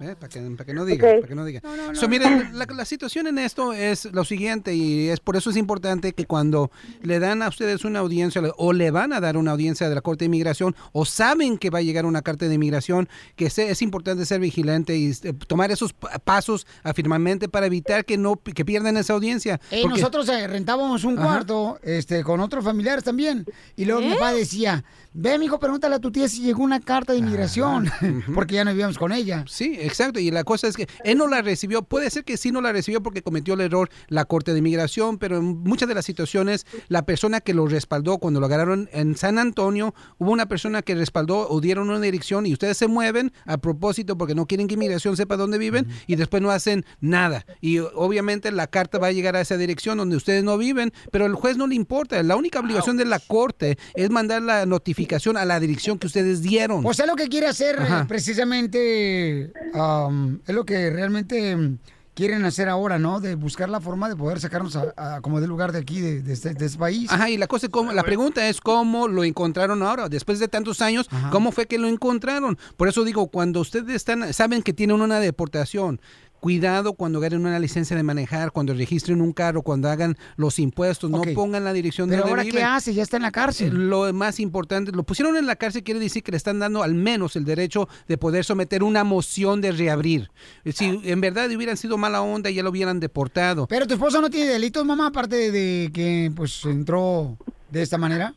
[0.00, 1.60] Eh, Para que, para que no diga, para que no diga.
[1.94, 5.56] So, miren, la, la situación en esto es lo siguiente y es por eso es
[5.56, 6.70] importante que cuando
[7.02, 10.00] le dan a ustedes una audiencia o le van a dar una audiencia de la
[10.00, 13.70] Corte de Inmigración o saben que va a llegar una carta de inmigración, que se-
[13.70, 18.36] es importante ser vigilante y eh, tomar esos pa- pasos afirmadamente para evitar que no
[18.36, 19.60] que pierdan esa audiencia.
[19.70, 21.26] Eh, Porque- nosotros eh, rentábamos un Ajá.
[21.28, 23.44] cuarto este, con otros familiares también.
[23.76, 24.14] Y luego mi ¿Eh?
[24.14, 27.90] papá decía, ve, mijo, pregúntale a tu tía si llegó una carta de inmigración.
[28.34, 29.44] Porque ya no vivíamos con ella.
[29.48, 30.20] Sí, exacto.
[30.20, 31.82] Y la cosa es que él no la recibió.
[31.82, 35.18] Puede ser que sí no la recibió porque cometió el error la Corte de Inmigración,
[35.18, 39.16] pero en muchas de las situaciones, la persona que lo respaldó cuando lo agarraron en
[39.16, 43.32] San Antonio, hubo una persona que respaldó o dieron una dirección y ustedes se mueven
[43.44, 47.44] a propósito porque no quieren que Inmigración sepa dónde viven y después no hacen nada.
[47.60, 51.26] Y obviamente la carta va a llegar a esa dirección donde ustedes no viven, pero
[51.26, 52.22] el juez no le importa.
[52.22, 56.42] La única obligación de la Corte es mandar la notificación a la dirección que ustedes
[56.42, 56.84] dieron.
[56.86, 58.06] O sea, lo que quiere hacer eh, Ajá.
[58.06, 61.78] precisamente um, es lo que realmente mm,
[62.14, 63.20] quieren hacer ahora, ¿no?
[63.20, 66.20] De buscar la forma de poder sacarnos a, a como del lugar de aquí, de,
[66.20, 67.10] de este, de este país.
[67.12, 70.48] Ajá, y la cosa es cómo, la pregunta es cómo lo encontraron ahora, después de
[70.48, 72.58] tantos años, cómo fue que lo encontraron.
[72.76, 76.00] Por eso digo, cuando ustedes están, saben que tienen una deportación,
[76.40, 81.10] cuidado cuando agarren una licencia de manejar, cuando registren un carro, cuando hagan los impuestos,
[81.10, 82.94] no pongan la dirección Pero de ahora, ¿qué hace?
[82.94, 83.88] Ya está en la cárcel.
[83.88, 86.94] Lo más importante, lo pusieron en la cárcel quiere decir que le están dando al
[86.94, 90.30] menos el derecho de poder someter una moción de reabrir.
[90.64, 93.66] Si en verdad hubieran sido mala onda, ya lo hubieran deportado.
[93.66, 97.36] Pero tu esposo no tiene delitos, mamá, aparte de que pues entró
[97.70, 98.32] de esta manera.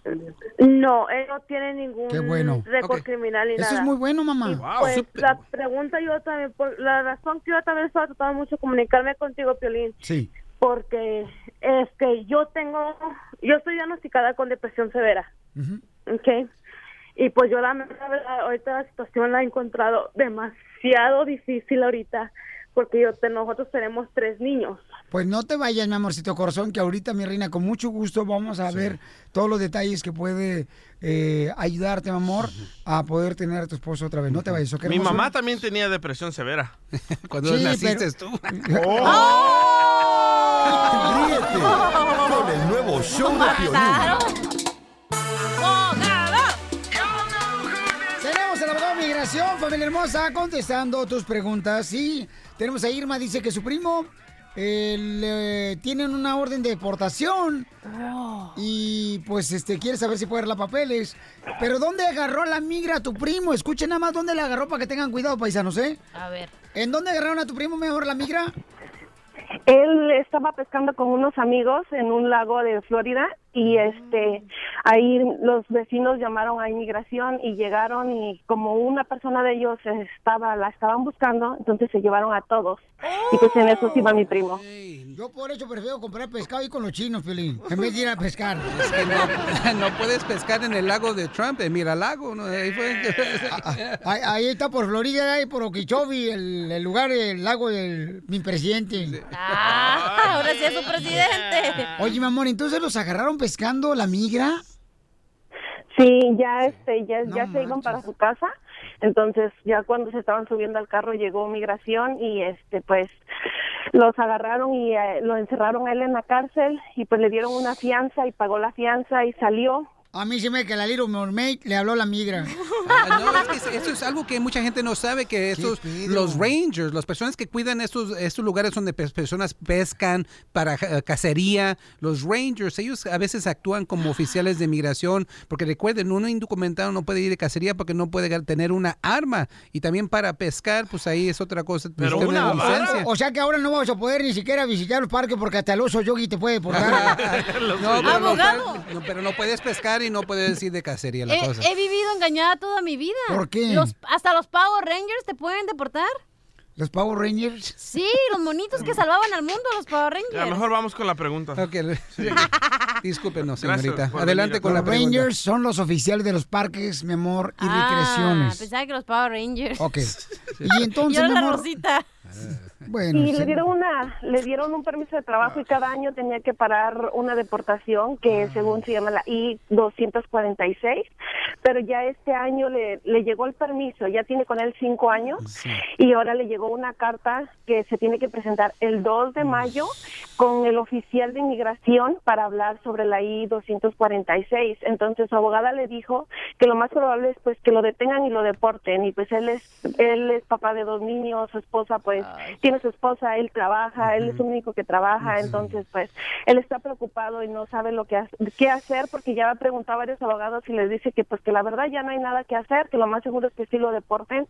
[0.60, 2.62] No, él no tiene ningún bueno.
[2.65, 3.06] récord Ok.
[3.06, 3.76] criminal ni Eso nada.
[3.80, 4.52] es muy bueno, mamá.
[4.52, 8.34] Y, Wow, pues la pregunta yo también, por, la razón que yo también estaba tratando
[8.39, 10.30] mucho de comunicarme contigo, Piolín, Sí.
[10.60, 11.26] porque
[11.62, 12.96] es que yo tengo,
[13.41, 15.32] yo estoy diagnosticada con depresión severa,
[16.08, 16.50] ¿ok?
[17.15, 22.32] Y pues yo la verdad, ahorita la situación la he encontrado demasiado difícil ahorita,
[22.74, 24.80] porque yo te- nosotros tenemos tres niños.
[25.10, 28.60] Pues no te vayas, mi amorcito corazón, que ahorita, mi reina, con mucho gusto vamos
[28.62, 28.98] a ver
[29.34, 30.68] todos los detalles que puede
[31.02, 32.50] eh, ayudarte, mi amor,
[32.86, 34.32] a poder tener a tu esposo otra vez.
[34.32, 34.74] No te vayas.
[34.84, 36.72] Mi mamá también tenía depresión severa.
[37.30, 38.40] Cuando Sí, naciste pero- tú.
[40.62, 41.60] Ríete
[42.30, 43.82] con el nuevo show de Piolín.
[48.22, 51.92] Tenemos al abogado de migración, familia hermosa, contestando tus preguntas.
[51.94, 52.28] Y
[52.62, 54.06] tenemos a Irma, dice que su primo
[54.56, 57.65] eh, le tienen una orden de deportación
[58.56, 61.17] y pues este quiere saber si puede arreglar papeles.
[61.60, 63.56] Pero ¿dónde agarró la migra a tu primo?
[63.56, 65.97] Escuchen nada más dónde la agarró para que tengan cuidado, paisanos, ¿eh?
[66.13, 66.50] A ver.
[66.76, 68.54] ¿En dónde agarraron a tu primo mejor la migra?
[69.65, 74.44] Él estaba pescando con unos amigos en un lago de Florida y este
[74.84, 80.56] ahí los vecinos llamaron a inmigración y llegaron y como una persona de ellos estaba
[80.56, 82.80] la estaban buscando, entonces se llevaron a todos.
[83.32, 84.60] Y pues en eso sí iba mi primo.
[85.16, 88.08] Yo por eso prefiero comprar pescado ahí con los chinos, Pelín, en vez de ir
[88.08, 88.58] a pescar.
[88.82, 92.36] Es que no, no puedes pescar en el lago de Trump, en Miralago.
[92.36, 92.46] ¿no?
[92.46, 93.02] Ahí fue.
[94.06, 98.40] Ahí, ahí está por Florida, ahí por Okeechobee, el, el lugar, el lago del mi
[98.40, 99.24] presidente.
[99.34, 101.86] Ah, ahora sí es su presidente.
[102.00, 104.62] Oye, mi amor, entonces los agarraron pescando la migra.
[105.98, 108.48] Sí, ya este ya, ya se iban para su casa.
[109.02, 113.10] Entonces, ya cuando se estaban subiendo al carro llegó migración y este pues
[113.94, 117.52] los agarraron y eh, lo encerraron a él en la cárcel y pues le dieron
[117.52, 119.88] una fianza y pagó la fianza y salió.
[120.13, 122.45] A mí se me que la Little Mermaid le habló la migra.
[122.93, 126.36] Ah, no, es que eso es algo que mucha gente no sabe, que estos, los
[126.36, 132.24] rangers, las personas que cuidan estos, estos lugares donde pe- personas pescan para cacería, los
[132.24, 137.21] rangers, ellos a veces actúan como oficiales de migración, porque recuerden, uno indocumentado no puede
[137.21, 141.30] ir de cacería porque no puede tener una arma, y también para pescar, pues ahí
[141.30, 141.89] es otra cosa.
[141.95, 143.04] Pero una licencia.
[143.06, 145.74] O sea que ahora no vamos a poder ni siquiera visitar los parques porque hasta
[145.74, 147.17] el oso yogi te puede portar.
[147.62, 148.36] No, pero,
[148.93, 151.62] no, pero no puedes pescar y no puedes ir de cacería la He, cosa.
[151.70, 153.14] he vivido engañada toda mi vida.
[153.30, 153.74] ¿Por qué?
[153.74, 156.08] Los, hasta los Power Rangers te pueden deportar.
[156.76, 157.76] ¿Los Power Rangers?
[157.78, 160.34] Sí, los monitos que salvaban al mundo, los Power Rangers.
[160.34, 161.54] Ya, mejor vamos con la pregunta.
[163.04, 164.18] Discúlpenos, Gracias señorita.
[164.18, 165.18] Adelante venir con Los la pregunta.
[165.18, 168.58] Rangers son los oficiales de los parques, mi amor, y Ah, recreaciones.
[168.58, 169.82] pensaba que los Power Rangers.
[169.82, 169.98] Ok.
[170.60, 172.06] Y entonces, Yo mi la Rosita.
[172.88, 173.39] Bueno, y sí.
[173.39, 177.12] le dieron una le dieron un permiso de trabajo y cada año tenía que parar
[177.13, 181.06] una deportación que según se llama la I 246
[181.62, 185.63] pero ya este año le, le llegó el permiso ya tiene con él cinco años
[185.98, 189.86] y ahora le llegó una carta que se tiene que presentar el 2 de mayo
[190.36, 195.88] con el oficial de inmigración para hablar sobre la I 246 entonces su abogada le
[195.88, 199.32] dijo que lo más probable es pues que lo detengan y lo deporten y pues
[199.32, 202.26] él es él es papá de dos niños su esposa pues
[202.72, 206.10] tiene su esposa él trabaja él es el único que trabaja entonces pues
[206.46, 209.98] él está preocupado y no sabe lo que ha- qué hacer porque ya ha preguntado
[209.98, 212.44] a varios abogados y les dice que pues que la verdad ya no hay nada
[212.46, 214.48] que hacer que lo más seguro es que sí lo deporten.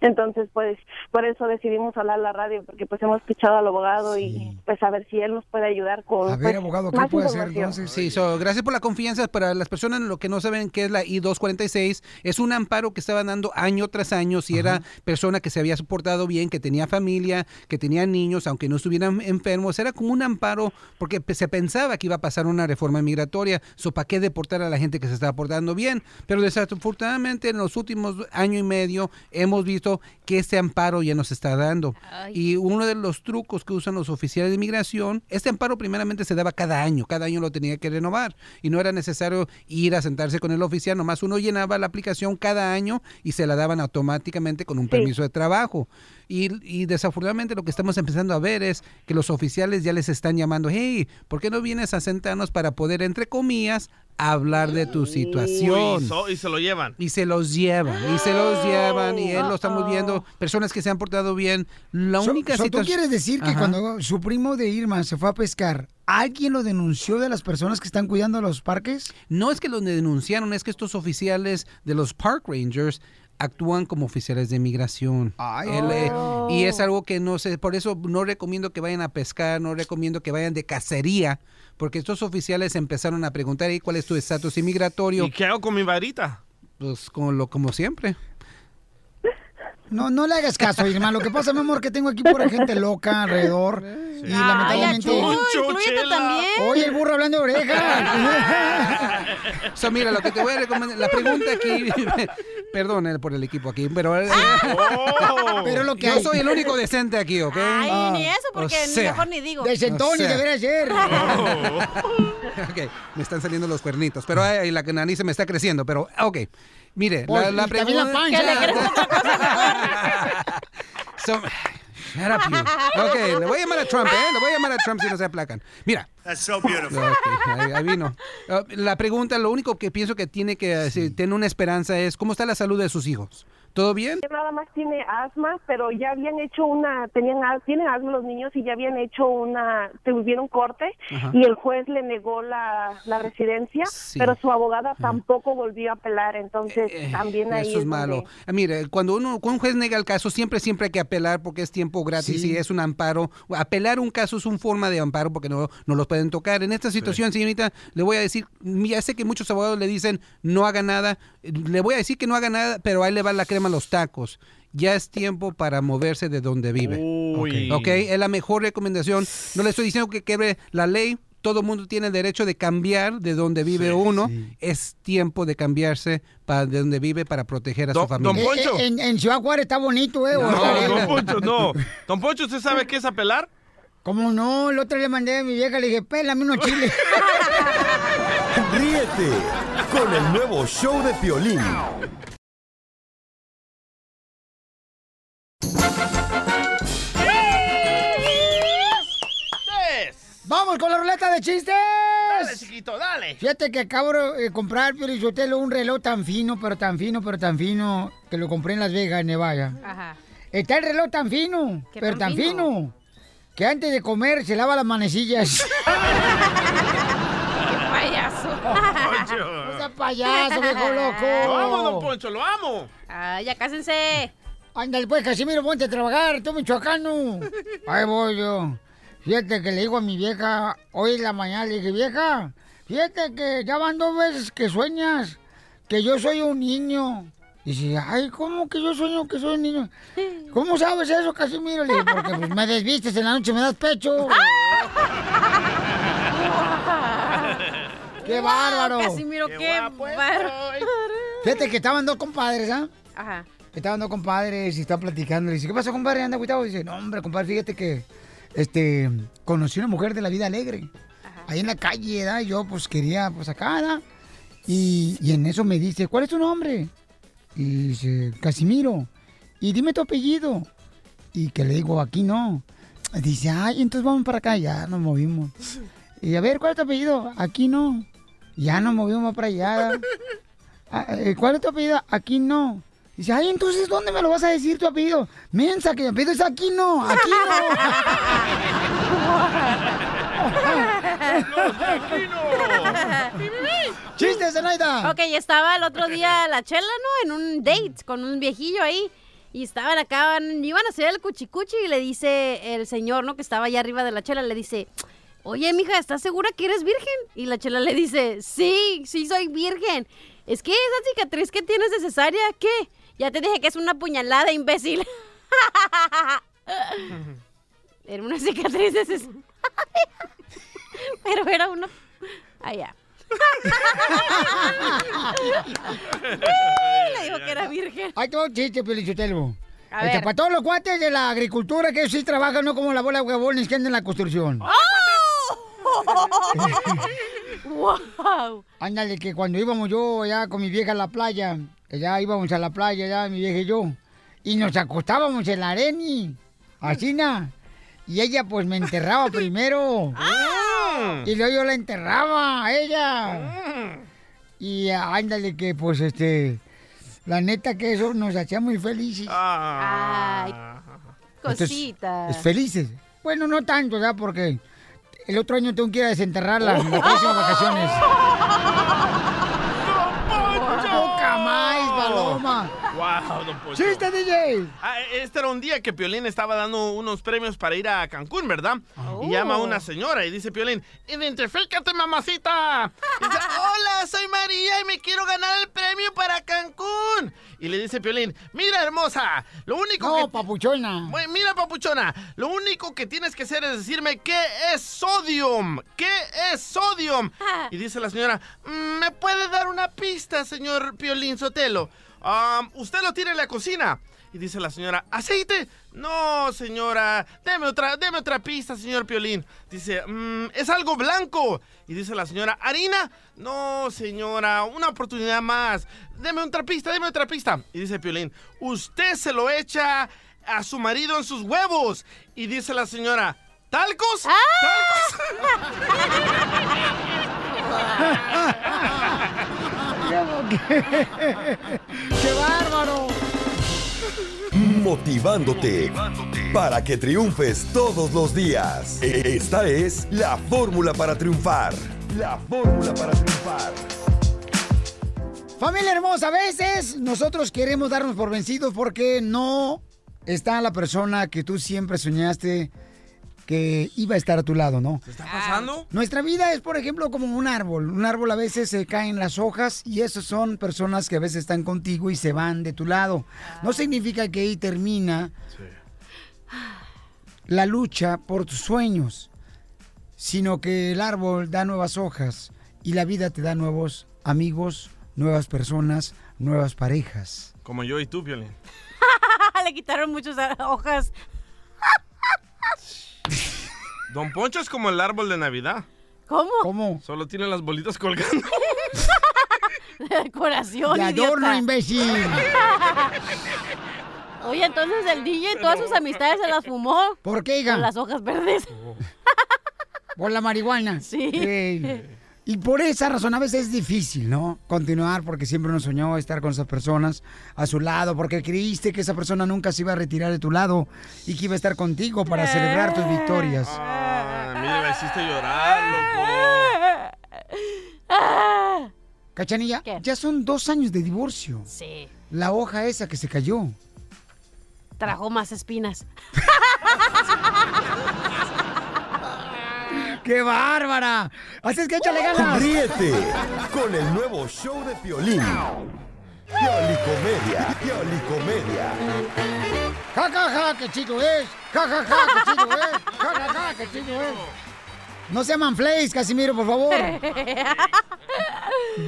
[0.00, 0.78] Entonces pues
[1.10, 4.82] por eso decidimos hablar a la radio porque pues hemos escuchado al abogado y pues
[4.82, 7.26] a ver si él nos puede ayudar con A ver, pues, abogado, ¿qué más puede
[7.26, 7.90] hacer entonces?
[7.90, 9.28] Sí, so, gracias por la confianza.
[9.28, 13.00] Para las personas lo que no saben qué es la I-246, es un amparo que
[13.00, 16.86] estaban dando año tras año si era persona que se había soportado bien, que tenía
[16.86, 19.78] familia, que tenía niños, aunque no estuvieran enfermos.
[19.78, 23.62] Era como un amparo porque se pensaba que iba a pasar una reforma migratoria.
[23.76, 26.02] So, ¿Para qué deportar a la gente que se estaba portando bien?
[26.26, 31.32] Pero desafortunadamente en los últimos año y medio hemos visto que este amparo ya nos
[31.32, 31.94] está dando.
[32.32, 36.34] Y uno de los trucos que usan los oficiales de inmigración, este amparo primeramente se
[36.34, 40.02] daba cada año, cada año lo tenía que renovar y no era necesario ir a
[40.02, 43.80] sentarse con el oficial, nomás uno llenaba la aplicación cada año y se la daban
[43.80, 45.88] automáticamente con un permiso de trabajo.
[46.28, 50.08] Y, y desafortunadamente lo que estamos empezando a ver es que los oficiales ya les
[50.08, 54.86] están llamando, hey, ¿por qué no vienes a sentarnos para poder, entre comillas, hablar de
[54.86, 56.02] tu situación?
[56.02, 56.94] Uy, so- y se lo llevan.
[56.98, 60.82] Y se los llevan, y se los llevan, y él lo estamos viendo, personas que
[60.82, 61.66] se han portado bien.
[61.92, 62.86] La So- única so, ¿Tú situación...
[62.86, 63.58] quieres decir que Ajá.
[63.58, 67.80] cuando su primo de Irma se fue a pescar, ¿alguien lo denunció de las personas
[67.80, 69.12] que están cuidando los parques?
[69.28, 73.00] No es que los denunciaron, es que estos oficiales de los Park Rangers
[73.38, 75.34] actúan como oficiales de migración.
[75.66, 76.12] Él, eh,
[76.50, 79.74] y es algo que no sé, por eso no recomiendo que vayan a pescar, no
[79.74, 81.40] recomiendo que vayan de cacería,
[81.76, 85.26] porque estos oficiales empezaron a preguntar, ¿y cuál es tu estatus inmigratorio?
[85.26, 86.42] ¿Y qué hago con mi varita?
[86.78, 88.16] Pues como, lo, como siempre.
[89.92, 91.12] No, no le hagas caso, Irma.
[91.12, 93.82] Lo que pasa, mi amor, que tengo aquí pura gente loca alrededor.
[94.24, 95.08] Y lamentablemente.
[96.08, 96.44] también.
[96.68, 99.26] Oye, el burro hablando de oreja.
[99.74, 101.88] So, mira, lo que te voy a recomendar, la pregunta aquí,
[102.72, 104.28] perdón eh, por el equipo aquí, pero, eh,
[105.64, 107.56] Pero lo que yo hay- soy el único decente aquí, ¿ok?
[107.56, 109.12] Ay, ni eso, porque O ni sea.
[109.12, 109.64] mejor ni digo.
[109.64, 110.28] Desentón, O sea.
[110.36, 110.92] debería ser.
[112.70, 112.78] Ok,
[113.16, 116.38] me están saliendo los cuernitos, pero ay, la nariz se me está creciendo, pero ok.
[116.94, 118.12] Mire, Pues, la, la también la pregunta...
[118.20, 118.40] pancha.
[118.40, 118.92] Que le crezca
[121.24, 121.40] So-
[122.14, 122.58] shut up, you.
[123.02, 124.32] Ok, le voy a llamar a Trump, ¿eh?
[124.32, 125.62] Le voy a llamar a Trump si no se aplacan.
[125.84, 126.08] Mira.
[126.24, 126.98] That's so beautiful.
[126.98, 128.14] Ok, ahí, ahí vino.
[128.48, 132.16] Ah, la pregunta, lo único que pienso que tiene que decir, tener una esperanza es,
[132.16, 133.46] ¿cómo está la salud de sus hijos?
[133.72, 134.20] ¿Todo bien?
[134.30, 138.62] Nada más tiene asma, pero ya habían hecho una, tenían, tienen asma los niños y
[138.64, 141.30] ya habían hecho una, tuvieron corte Ajá.
[141.32, 144.18] y el juez le negó la, la residencia, Sí.
[144.18, 148.24] pero su abogada tampoco volvió a apelar, entonces también ahí Eh, Eso es donde- malo.
[148.46, 151.42] Ah, Mire, cuando uno, cuando un juez nega el caso, siempre, siempre hay que apelar
[151.42, 152.52] porque es tiempo gratis Sí.
[152.52, 153.30] y es un amparo.
[153.56, 156.62] Apelar un caso es una forma de amparo porque no, no los pueden tocar.
[156.62, 160.20] En esta situación, señorita, le voy a decir, ya sé que muchos abogados le dicen
[160.42, 161.18] no haga nada.
[161.42, 163.70] Le voy a decir que no haga nada, pero ahí le va la crema a
[163.70, 164.38] los tacos.
[164.72, 166.96] Ya es tiempo para moverse de donde vive.
[166.98, 167.70] Uy.
[167.70, 169.26] Ok, es la mejor recomendación.
[169.54, 171.18] No le estoy diciendo que quebre la ley.
[171.42, 174.30] Todo el mundo tiene el derecho de cambiar de donde vive uno.
[174.60, 178.42] Es tiempo de cambiarse para de donde vive para proteger a su familia.
[178.42, 180.34] Eh, eh, en, en Ciudad Juárez está bonito, eh.
[180.34, 180.88] No, Guadalajara.
[180.88, 181.72] don Poncho, no.
[182.06, 183.48] Don Poncho, ¿usted sabe qué es apelar?
[184.04, 184.70] ¿Cómo no?
[184.70, 186.92] El otro le mandé a mi vieja, le dije, pélame unos chiles.
[188.72, 189.30] Ríete
[189.92, 191.60] con el nuevo show de Piolín.
[200.44, 201.74] ¡Vamos con la ruleta de chistes!
[201.74, 203.36] Dale, chiquito, dale.
[203.36, 207.56] Fíjate que acabo de comprar, Piolizotelo, un reloj tan fino, pero tan fino, pero tan
[207.56, 209.72] fino, que lo compré en Las Vegas, en Nevada.
[209.84, 210.16] Ajá.
[210.50, 212.66] Está el reloj tan fino, ¿Qué pero tan tan fino?
[212.66, 212.94] fino,
[213.54, 215.64] que antes de comer se lava las manecillas.
[217.90, 218.48] Payaso.
[219.32, 221.26] No seas payaso, viejo loco.
[221.46, 222.88] Lo amo, don Poncho, lo amo.
[223.08, 224.32] Ay, ya cásense.
[224.74, 227.40] Ándale, pues, Casimiro, ponte a trabajar, tú michoacano.
[227.86, 228.76] Ahí voy yo.
[229.22, 232.52] Fíjate que le digo a mi vieja, hoy en la mañana, le dije, vieja,
[232.86, 235.38] fíjate que ya van dos veces que sueñas
[235.88, 237.30] que yo soy un niño.
[237.64, 239.88] Dice, ay, ¿cómo que yo sueño que soy niño?
[240.52, 241.84] ¿Cómo sabes eso, Casimiro?
[241.84, 244.26] Le digo, porque pues, me desvistes en la noche, me das pecho.
[248.26, 248.98] ¡Qué bárbaro!
[249.00, 250.50] Casimiro, qué, bárbaro.
[251.44, 252.88] Fíjate que estaban dos compadres, ¿ah?
[253.14, 253.44] Ajá.
[253.74, 255.50] Estaban dos compadres y estaban platicando.
[255.50, 256.22] Le dice, ¿qué pasó, compadre?
[256.22, 256.62] ¿Anda agüitado?
[256.62, 258.04] Dice, no, hombre, compadre, fíjate que
[258.54, 259.10] este,
[259.44, 260.88] conocí una mujer de la vida alegre.
[261.46, 262.24] Ahí en la calle.
[262.42, 264.00] Y yo, pues, quería, pues, acá, ¿verdad?
[264.66, 266.88] Y, y en eso me dice, ¿cuál es tu nombre?
[267.56, 269.06] Y dice, Casimiro.
[269.60, 270.62] Y dime tu apellido.
[271.32, 272.62] Y que le digo, aquí no.
[273.14, 274.56] Dice, ay, entonces vamos para acá.
[274.56, 275.50] Ya nos movimos.
[276.20, 277.32] Y a ver, ¿cuál es tu apellido?
[277.36, 278.04] Aquí no.
[278.56, 279.92] Ya nos movimos para allá.
[280.94, 282.04] Ah, eh, ¿Cuál es tu apellido?
[282.10, 282.82] Aquí no.
[283.16, 285.28] Dice, ay, entonces, ¿dónde me lo vas a decir tu apellido?
[285.50, 287.36] Mensa, que mi apellido es aquí no, aquí no.
[294.16, 295.10] ¡Chistes, Zenaida!
[295.10, 297.10] Ok, y estaba el otro día la chela, ¿no?
[297.24, 299.10] En un date con un viejillo ahí.
[299.52, 303.36] Y estaban acá, iban a hacer el cuchicuchi y le dice el señor, ¿no?
[303.36, 304.88] Que estaba allá arriba de la chela, le dice,
[305.42, 307.12] oye, mija, ¿estás segura que eres virgen?
[307.34, 310.08] Y la chela le dice, sí, sí soy virgen.
[310.46, 312.88] Es que esa cicatriz que tienes de cesárea, ¿qué?
[313.22, 315.06] Ya te dije que es una puñalada, imbécil.
[318.04, 319.06] Era una cicatriz de.
[321.22, 321.86] Pero era una...
[322.60, 322.92] Allá.
[327.14, 328.12] Le dijo que era virgen.
[328.16, 329.54] Hay todo chiste, Pelichotelo.
[330.02, 333.20] Este, para todos los cuates de la agricultura que sí trabajan, no como la bola
[333.20, 334.60] de huevones que andan en la construcción.
[337.64, 338.64] ¡Wow!
[338.80, 341.56] Ándale, que cuando íbamos yo allá con mi vieja a la playa,
[341.92, 343.92] ya íbamos a la playa, ya mi vieja y yo,
[344.42, 346.32] y nos acostábamos en la arena,
[346.80, 347.50] así na,
[348.06, 350.12] y ella pues me enterraba primero.
[351.24, 353.98] Y luego yo la enterraba a ella.
[354.58, 356.58] Y ah, ándale, que pues este,
[357.26, 359.26] la neta que eso nos hacía muy felices.
[359.30, 360.52] Ay,
[361.36, 362.36] Entonces, cositas.
[362.36, 362.88] Es felices.
[363.22, 364.14] Bueno, no tanto, ¿verdad?
[364.16, 364.58] Porque
[365.26, 367.90] el otro año tengo que ir a desenterrarla en las próximas vacaciones.
[370.92, 373.84] ¡Poca más, Wow, don Poncho.
[373.84, 374.66] ¡Chiste, DJ!
[374.82, 378.48] Ah, este era un día que Piolín estaba dando unos premios para ir a Cancún,
[378.48, 378.78] ¿verdad?
[379.22, 382.90] Y llama a una señora y dice Piolín, identifícate, mamacita.
[383.20, 387.32] Y dice, hola, soy María y me quiero ganar el premio para Cancún.
[387.60, 390.32] Y le dice Piolín, mira, hermosa, lo único No, que...
[390.32, 391.06] papuchona.
[391.10, 394.40] Bueno, mira, papuchona, lo único que tienes que hacer es decirme qué
[394.74, 395.78] es sodium.
[395.96, 396.10] ¿Qué
[396.52, 397.30] es sodium?
[397.70, 401.88] Y dice la señora, "Mm, ¿me puede dar una pista, señor Piolín Sotelo?
[402.22, 404.00] "Ah, usted lo tiene en la cocina.
[404.34, 405.68] Y dice la señora, ¿aceite?
[405.92, 409.44] No, señora, deme otra, deme otra pista, señor Piolín.
[409.70, 411.60] Dice, "Mm, es algo blanco.
[411.86, 413.10] Y dice la señora, ¿harina?
[413.36, 415.86] No, señora, una oportunidad más.
[416.16, 417.62] Deme otra pista, deme otra pista.
[417.74, 420.08] Y dice Piolín, usted se lo echa
[420.46, 422.06] a su marido en sus huevos.
[422.34, 423.36] Y dice la señora,
[423.68, 424.26] ¿talcos?
[432.22, 433.08] ¡Qué bárbaro!
[434.82, 435.92] Motivándote
[436.52, 439.00] para que triunfes todos los días.
[439.02, 441.72] Esta es la fórmula para triunfar.
[442.16, 443.72] La fórmula para triunfar.
[445.58, 449.82] Familia hermosa, a veces nosotros queremos darnos por vencidos porque no
[450.26, 452.72] está la persona que tú siempre soñaste
[453.46, 455.00] que iba a estar a tu lado, ¿no?
[455.04, 455.86] ¿Qué está pasando?
[455.90, 457.90] Nuestra vida es, por ejemplo, como un árbol.
[457.90, 461.38] Un árbol a veces se caen las hojas y esos son personas que a veces
[461.38, 463.24] están contigo y se van de tu lado.
[463.62, 465.32] No significa que ahí termina
[467.46, 469.30] la lucha por tus sueños,
[470.16, 475.46] sino que el árbol da nuevas hojas y la vida te da nuevos amigos, nuevas
[475.46, 477.54] personas, nuevas parejas.
[477.62, 478.54] Como yo y tú, Piolín.
[479.64, 481.12] Le quitaron muchas hojas.
[484.12, 485.84] Don Poncho es como el árbol de Navidad.
[486.26, 486.50] ¿Cómo?
[486.62, 487.00] ¿Cómo?
[487.02, 488.46] Solo tiene las bolitas colgando.
[489.98, 491.56] De decoración, De adorno, idiota.
[491.58, 492.00] imbécil.
[494.44, 496.98] Oye, entonces el DJ todas sus amistades se las fumó.
[497.22, 497.72] ¿Por qué, hija?
[497.72, 498.66] Con las hojas verdes.
[500.16, 501.00] Por la marihuana.
[501.00, 501.30] Sí.
[501.32, 502.04] Ey.
[502.44, 504.58] Y por esa razón a veces es difícil, ¿no?
[504.66, 507.22] Continuar porque siempre uno soñó estar con esas personas
[507.54, 510.50] a su lado, porque creíste que esa persona nunca se iba a retirar de tu
[510.50, 510.88] lado
[511.24, 513.68] y que iba a estar contigo para celebrar tus victorias.
[513.70, 516.02] Ah, mira, me hiciste llorar, loco.
[519.34, 521.62] Cachanilla, ya son dos años de divorcio.
[521.64, 522.08] Sí.
[522.30, 523.68] La hoja esa que se cayó.
[524.98, 526.06] Trajo más espinas.
[530.24, 531.30] ¡Qué bárbara!
[531.62, 532.62] Así es que échale ganas.
[532.62, 533.12] Ríete
[533.72, 535.42] con el nuevo show de Piolín.
[536.46, 537.66] Piolicomedia.
[537.82, 538.92] Piolicomedia.
[540.14, 541.48] Ja, ja, ja, qué chido es.
[541.72, 543.18] Ja, ja, ja, qué chido es.
[543.18, 544.61] Ja, ja, ja, qué chido es.
[545.30, 546.94] No se llaman Flays, Casimiro, por favor.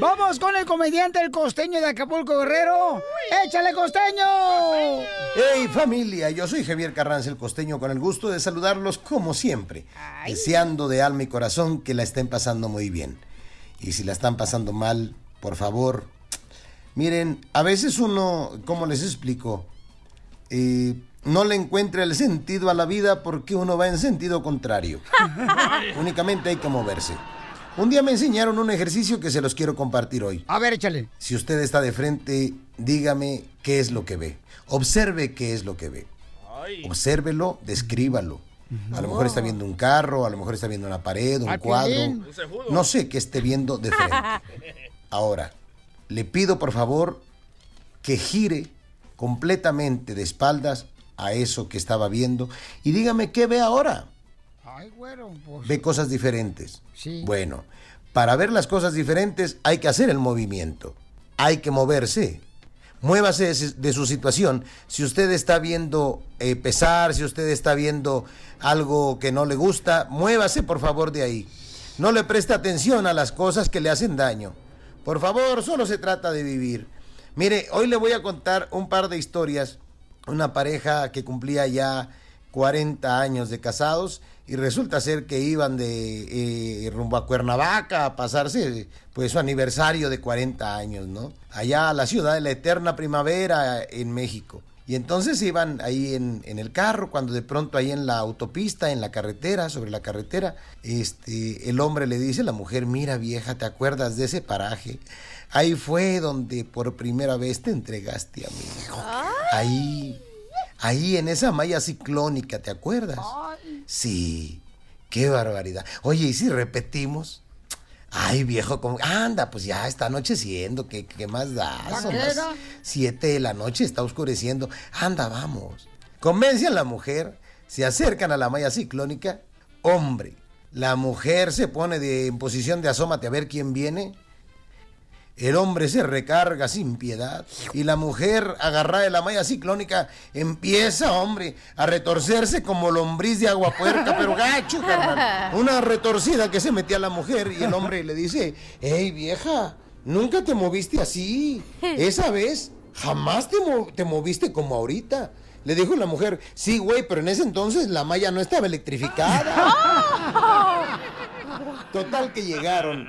[0.00, 3.02] Vamos con el comediante El Costeño de Acapulco, Guerrero.
[3.44, 4.24] ¡Échale, Costeño!
[5.36, 9.84] Hey familia, yo soy Javier Carranza el Costeño con el gusto de saludarlos como siempre,
[10.26, 13.18] deseando de alma y corazón que la estén pasando muy bien.
[13.80, 16.04] Y si la están pasando mal, por favor,
[16.94, 19.66] miren, a veces uno, ¿cómo les explico?
[20.48, 20.94] Eh,
[21.24, 25.00] no le encuentra el sentido a la vida porque uno va en sentido contrario.
[25.98, 27.14] Únicamente hay que moverse.
[27.76, 30.44] Un día me enseñaron un ejercicio que se los quiero compartir hoy.
[30.46, 31.08] A ver, échale.
[31.18, 34.36] Si usted está de frente, dígame qué es lo que ve.
[34.68, 36.06] Observe qué es lo que ve.
[36.86, 38.40] Obsérvelo, descríbalo.
[38.92, 41.48] A lo mejor está viendo un carro, a lo mejor está viendo una pared, un
[41.48, 42.14] Ay, cuadro.
[42.70, 44.16] No sé qué esté viendo de frente.
[45.10, 45.52] Ahora,
[46.08, 47.20] le pido por favor
[48.02, 48.68] que gire
[49.16, 52.48] completamente de espaldas a eso que estaba viendo
[52.82, 54.06] y dígame qué ve ahora.
[54.64, 55.68] Ay, güero, pues.
[55.68, 56.80] Ve cosas diferentes.
[56.94, 57.22] Sí.
[57.24, 57.64] Bueno,
[58.12, 60.94] para ver las cosas diferentes hay que hacer el movimiento.
[61.36, 62.40] Hay que moverse.
[63.00, 64.64] Muévase de su- de su situación.
[64.88, 68.24] Si usted está viendo eh, pesar, si usted está viendo
[68.60, 71.48] algo que no le gusta, muévase por favor de ahí.
[71.98, 74.54] No le preste atención a las cosas que le hacen daño.
[75.04, 76.86] Por favor, solo se trata de vivir.
[77.36, 79.78] Mire, hoy le voy a contar un par de historias.
[80.26, 82.08] Una pareja que cumplía ya
[82.50, 88.16] 40 años de casados y resulta ser que iban de eh, rumbo a Cuernavaca a
[88.16, 91.32] pasarse pues su aniversario de 40 años, ¿no?
[91.50, 94.62] Allá a la ciudad de la eterna primavera en México.
[94.86, 98.92] Y entonces iban ahí en, en el carro, cuando de pronto ahí en la autopista,
[98.92, 103.16] en la carretera, sobre la carretera, este, el hombre le dice a la mujer, mira
[103.16, 104.98] vieja, ¿te acuerdas de ese paraje?
[105.54, 109.00] Ahí fue donde por primera vez te entregaste a mi hijo.
[109.52, 110.20] Ahí,
[110.80, 113.20] ahí en esa malla ciclónica, ¿te acuerdas?
[113.86, 114.60] Sí,
[115.10, 115.86] qué barbaridad.
[116.02, 117.40] Oye, ¿y si repetimos?
[118.10, 121.80] Ay, viejo, como, anda, pues ya está anocheciendo, ¿qué, qué más da?
[122.82, 124.68] Siete de la noche, está oscureciendo.
[124.90, 125.88] Anda, vamos.
[126.18, 127.38] Convence a la mujer,
[127.68, 129.40] se acercan a la malla ciclónica.
[129.82, 130.34] Hombre,
[130.72, 134.14] la mujer se pone de, en posición de asómate a ver quién viene.
[135.36, 141.10] El hombre se recarga sin piedad y la mujer, agarrada de la malla ciclónica, empieza,
[141.12, 145.52] hombre, a retorcerse como lombriz de agua puerca, pero gacho, carnal.
[145.56, 149.74] Una retorcida que se metía la mujer y el hombre le dice, hey vieja,
[150.04, 151.60] nunca te moviste así.
[151.82, 155.32] Esa vez jamás te, mo- te moviste como ahorita.
[155.64, 159.74] Le dijo la mujer, sí, güey, pero en ese entonces la malla no estaba electrificada.
[161.92, 163.08] Total que llegaron,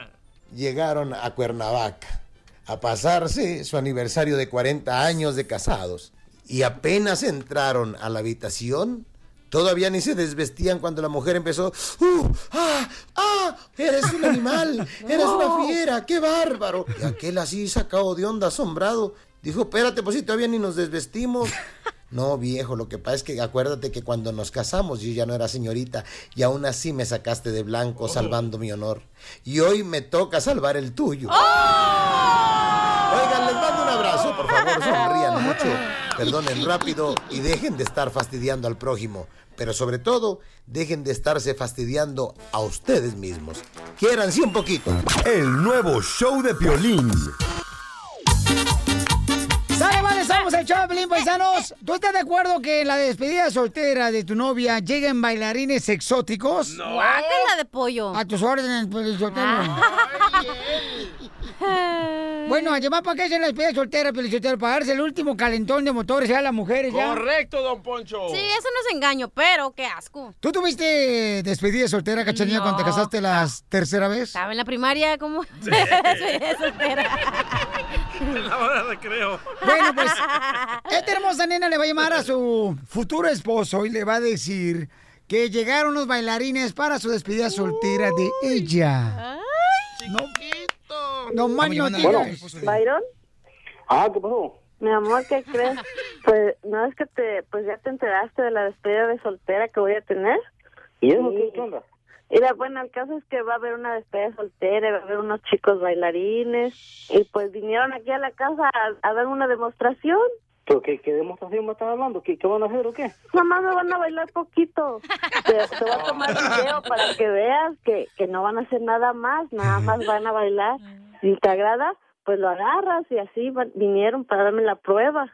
[0.56, 2.22] llegaron a Cuernavaca
[2.66, 6.14] a pasarse su aniversario de 40 años de casados.
[6.48, 9.06] Y apenas entraron a la habitación,
[9.50, 12.28] todavía ni se desvestían cuando la mujer empezó, ¡Uh!
[12.52, 12.90] ¡Ah!
[13.16, 13.58] ¡Ah!
[13.78, 14.88] ¡Eres un animal!
[15.08, 16.06] ¡Eres una fiera!
[16.06, 16.86] ¡Qué bárbaro!
[17.02, 21.50] Y aquel así sacado de onda, asombrado, dijo, espérate, pues si todavía ni nos desvestimos.
[22.12, 25.34] No, viejo, lo que pasa es que acuérdate que cuando nos casamos yo ya no
[25.34, 26.04] era señorita
[26.36, 29.02] y aún así me sacaste de blanco salvando mi honor.
[29.44, 31.30] Y hoy me toca salvar el tuyo.
[31.30, 31.46] Oigan,
[33.48, 35.66] les mando un abrazo, por favor, sonrían mucho,
[36.18, 39.26] perdonen rápido y dejen de estar fastidiando al prójimo.
[39.58, 43.60] Pero sobre todo, dejen de estarse fastidiando a ustedes mismos.
[43.98, 44.92] Quiéranse un poquito.
[45.26, 47.10] El nuevo show de Piolín.
[49.78, 50.22] ¡Sale, vale!
[50.22, 51.76] Estamos el Pelín, paisanos.
[51.86, 56.70] ¿Tú estás de acuerdo que en la despedida soltera de tu novia lleguen bailarines exóticos?
[56.76, 56.94] No.
[56.94, 58.16] Guácala de pollo.
[58.16, 59.76] A tus órdenes, Pelín Sotelo.
[62.48, 64.58] Bueno, además, ¿para qué se la despedida soltera, Pelín Sotelo?
[64.60, 67.08] Para darse el último calentón de motores ya a las mujeres, ya.
[67.08, 68.20] Correcto, don Poncho.
[68.30, 70.34] Sí, eso no es engaño, pero qué asco.
[70.40, 74.24] ¿Tú tuviste despedida soltera, cachanilla, cuando te casaste la tercera vez?
[74.24, 77.10] Estaba en la primaria, como despedida soltera.
[78.48, 79.40] La hora de recreo.
[79.64, 80.12] Bueno, pues,
[80.92, 84.20] esta hermosa nena le va a llamar a su futuro esposo y le va a
[84.20, 84.90] decir
[85.28, 89.40] que llegaron los bailarines para su despedida soltera de ella.
[90.10, 90.20] No,
[91.34, 92.62] no más no digas.
[92.64, 93.02] ¿Byron?
[93.88, 94.60] Ah, ¿qué pasó?
[94.80, 95.80] Mi amor, ¿qué crees?
[96.26, 99.80] Pues, no es que te, pues ya te enteraste de la despedida de soltera que
[99.80, 100.40] voy a tener.
[101.02, 101.84] ¿Y eso qué, qué onda?
[102.30, 105.20] Mira, bueno, el caso es que va a haber una despedida soltera, va a haber
[105.20, 106.74] unos chicos bailarines,
[107.10, 110.18] y pues vinieron aquí a la casa a, a dar una demostración.
[110.68, 112.24] ¿Pero qué, qué demostración me están hablando?
[112.24, 113.12] ¿Qué, ¿Qué van a hacer o qué?
[113.34, 115.00] Mamá, me van a bailar poquito.
[115.46, 118.82] Te, te voy a tomar video para que veas que, que no van a hacer
[118.82, 120.78] nada más, nada más van a bailar.
[121.22, 125.32] Si te agrada, pues lo agarras y así va- vinieron para darme la prueba.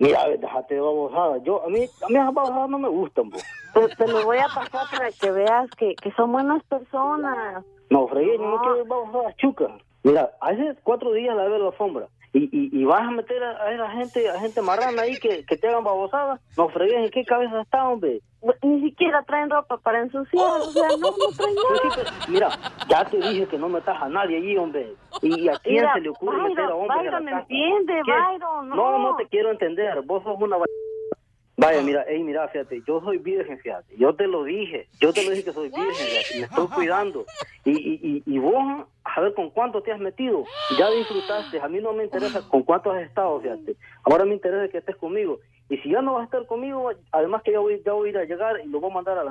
[0.00, 1.36] Mira, a ver, déjate de babosada.
[1.44, 3.30] Yo, a mí, a mí esas babosadas no me gustan.
[3.74, 7.62] Pues te lo voy a pasar para que veas que, que son buenas personas.
[7.90, 9.70] No, fregué, yo no quiero babosadas chucas.
[10.02, 12.06] Mira, hace cuatro días la veo en la alfombra.
[12.32, 15.44] Y, y, y vas a meter a, a esa gente, a gente marrana ahí que,
[15.44, 16.40] que te hagan babosadas.
[16.56, 18.20] No fregué, ¿en qué cabeza está, hombre?
[18.62, 22.12] Ni siquiera traen ropa para ensuciar, o sea, no, no traen nada.
[22.28, 22.48] mira,
[22.88, 24.94] ya te dije que no metas a nadie allí, hombre.
[25.20, 27.46] ¿Y a quién Mira, se le ocurre Byron, meter a hombres Byron, la casa?
[27.48, 28.98] Byron, no.
[28.98, 30.00] no, te quiero entender.
[30.02, 30.56] Vos sos una...
[31.60, 33.96] va- Vaya, mira, ey, mira, fíjate, yo soy virgen, fíjate.
[33.96, 34.88] Yo te lo dije.
[35.00, 37.26] Yo te lo dije que soy virgen, fíjate, me estoy cuidando.
[37.64, 40.48] Y, y, y, y vos, a ver con cuánto te has metido.
[40.70, 41.60] Ya disfrutaste.
[41.60, 43.76] A mí no me interesa con cuánto has estado, fíjate.
[44.04, 45.40] Ahora me interesa que estés conmigo.
[45.68, 48.10] Y si ya no vas a estar conmigo, además que ya voy, ya voy a
[48.10, 49.30] ir a llegar y lo voy a mandar a la...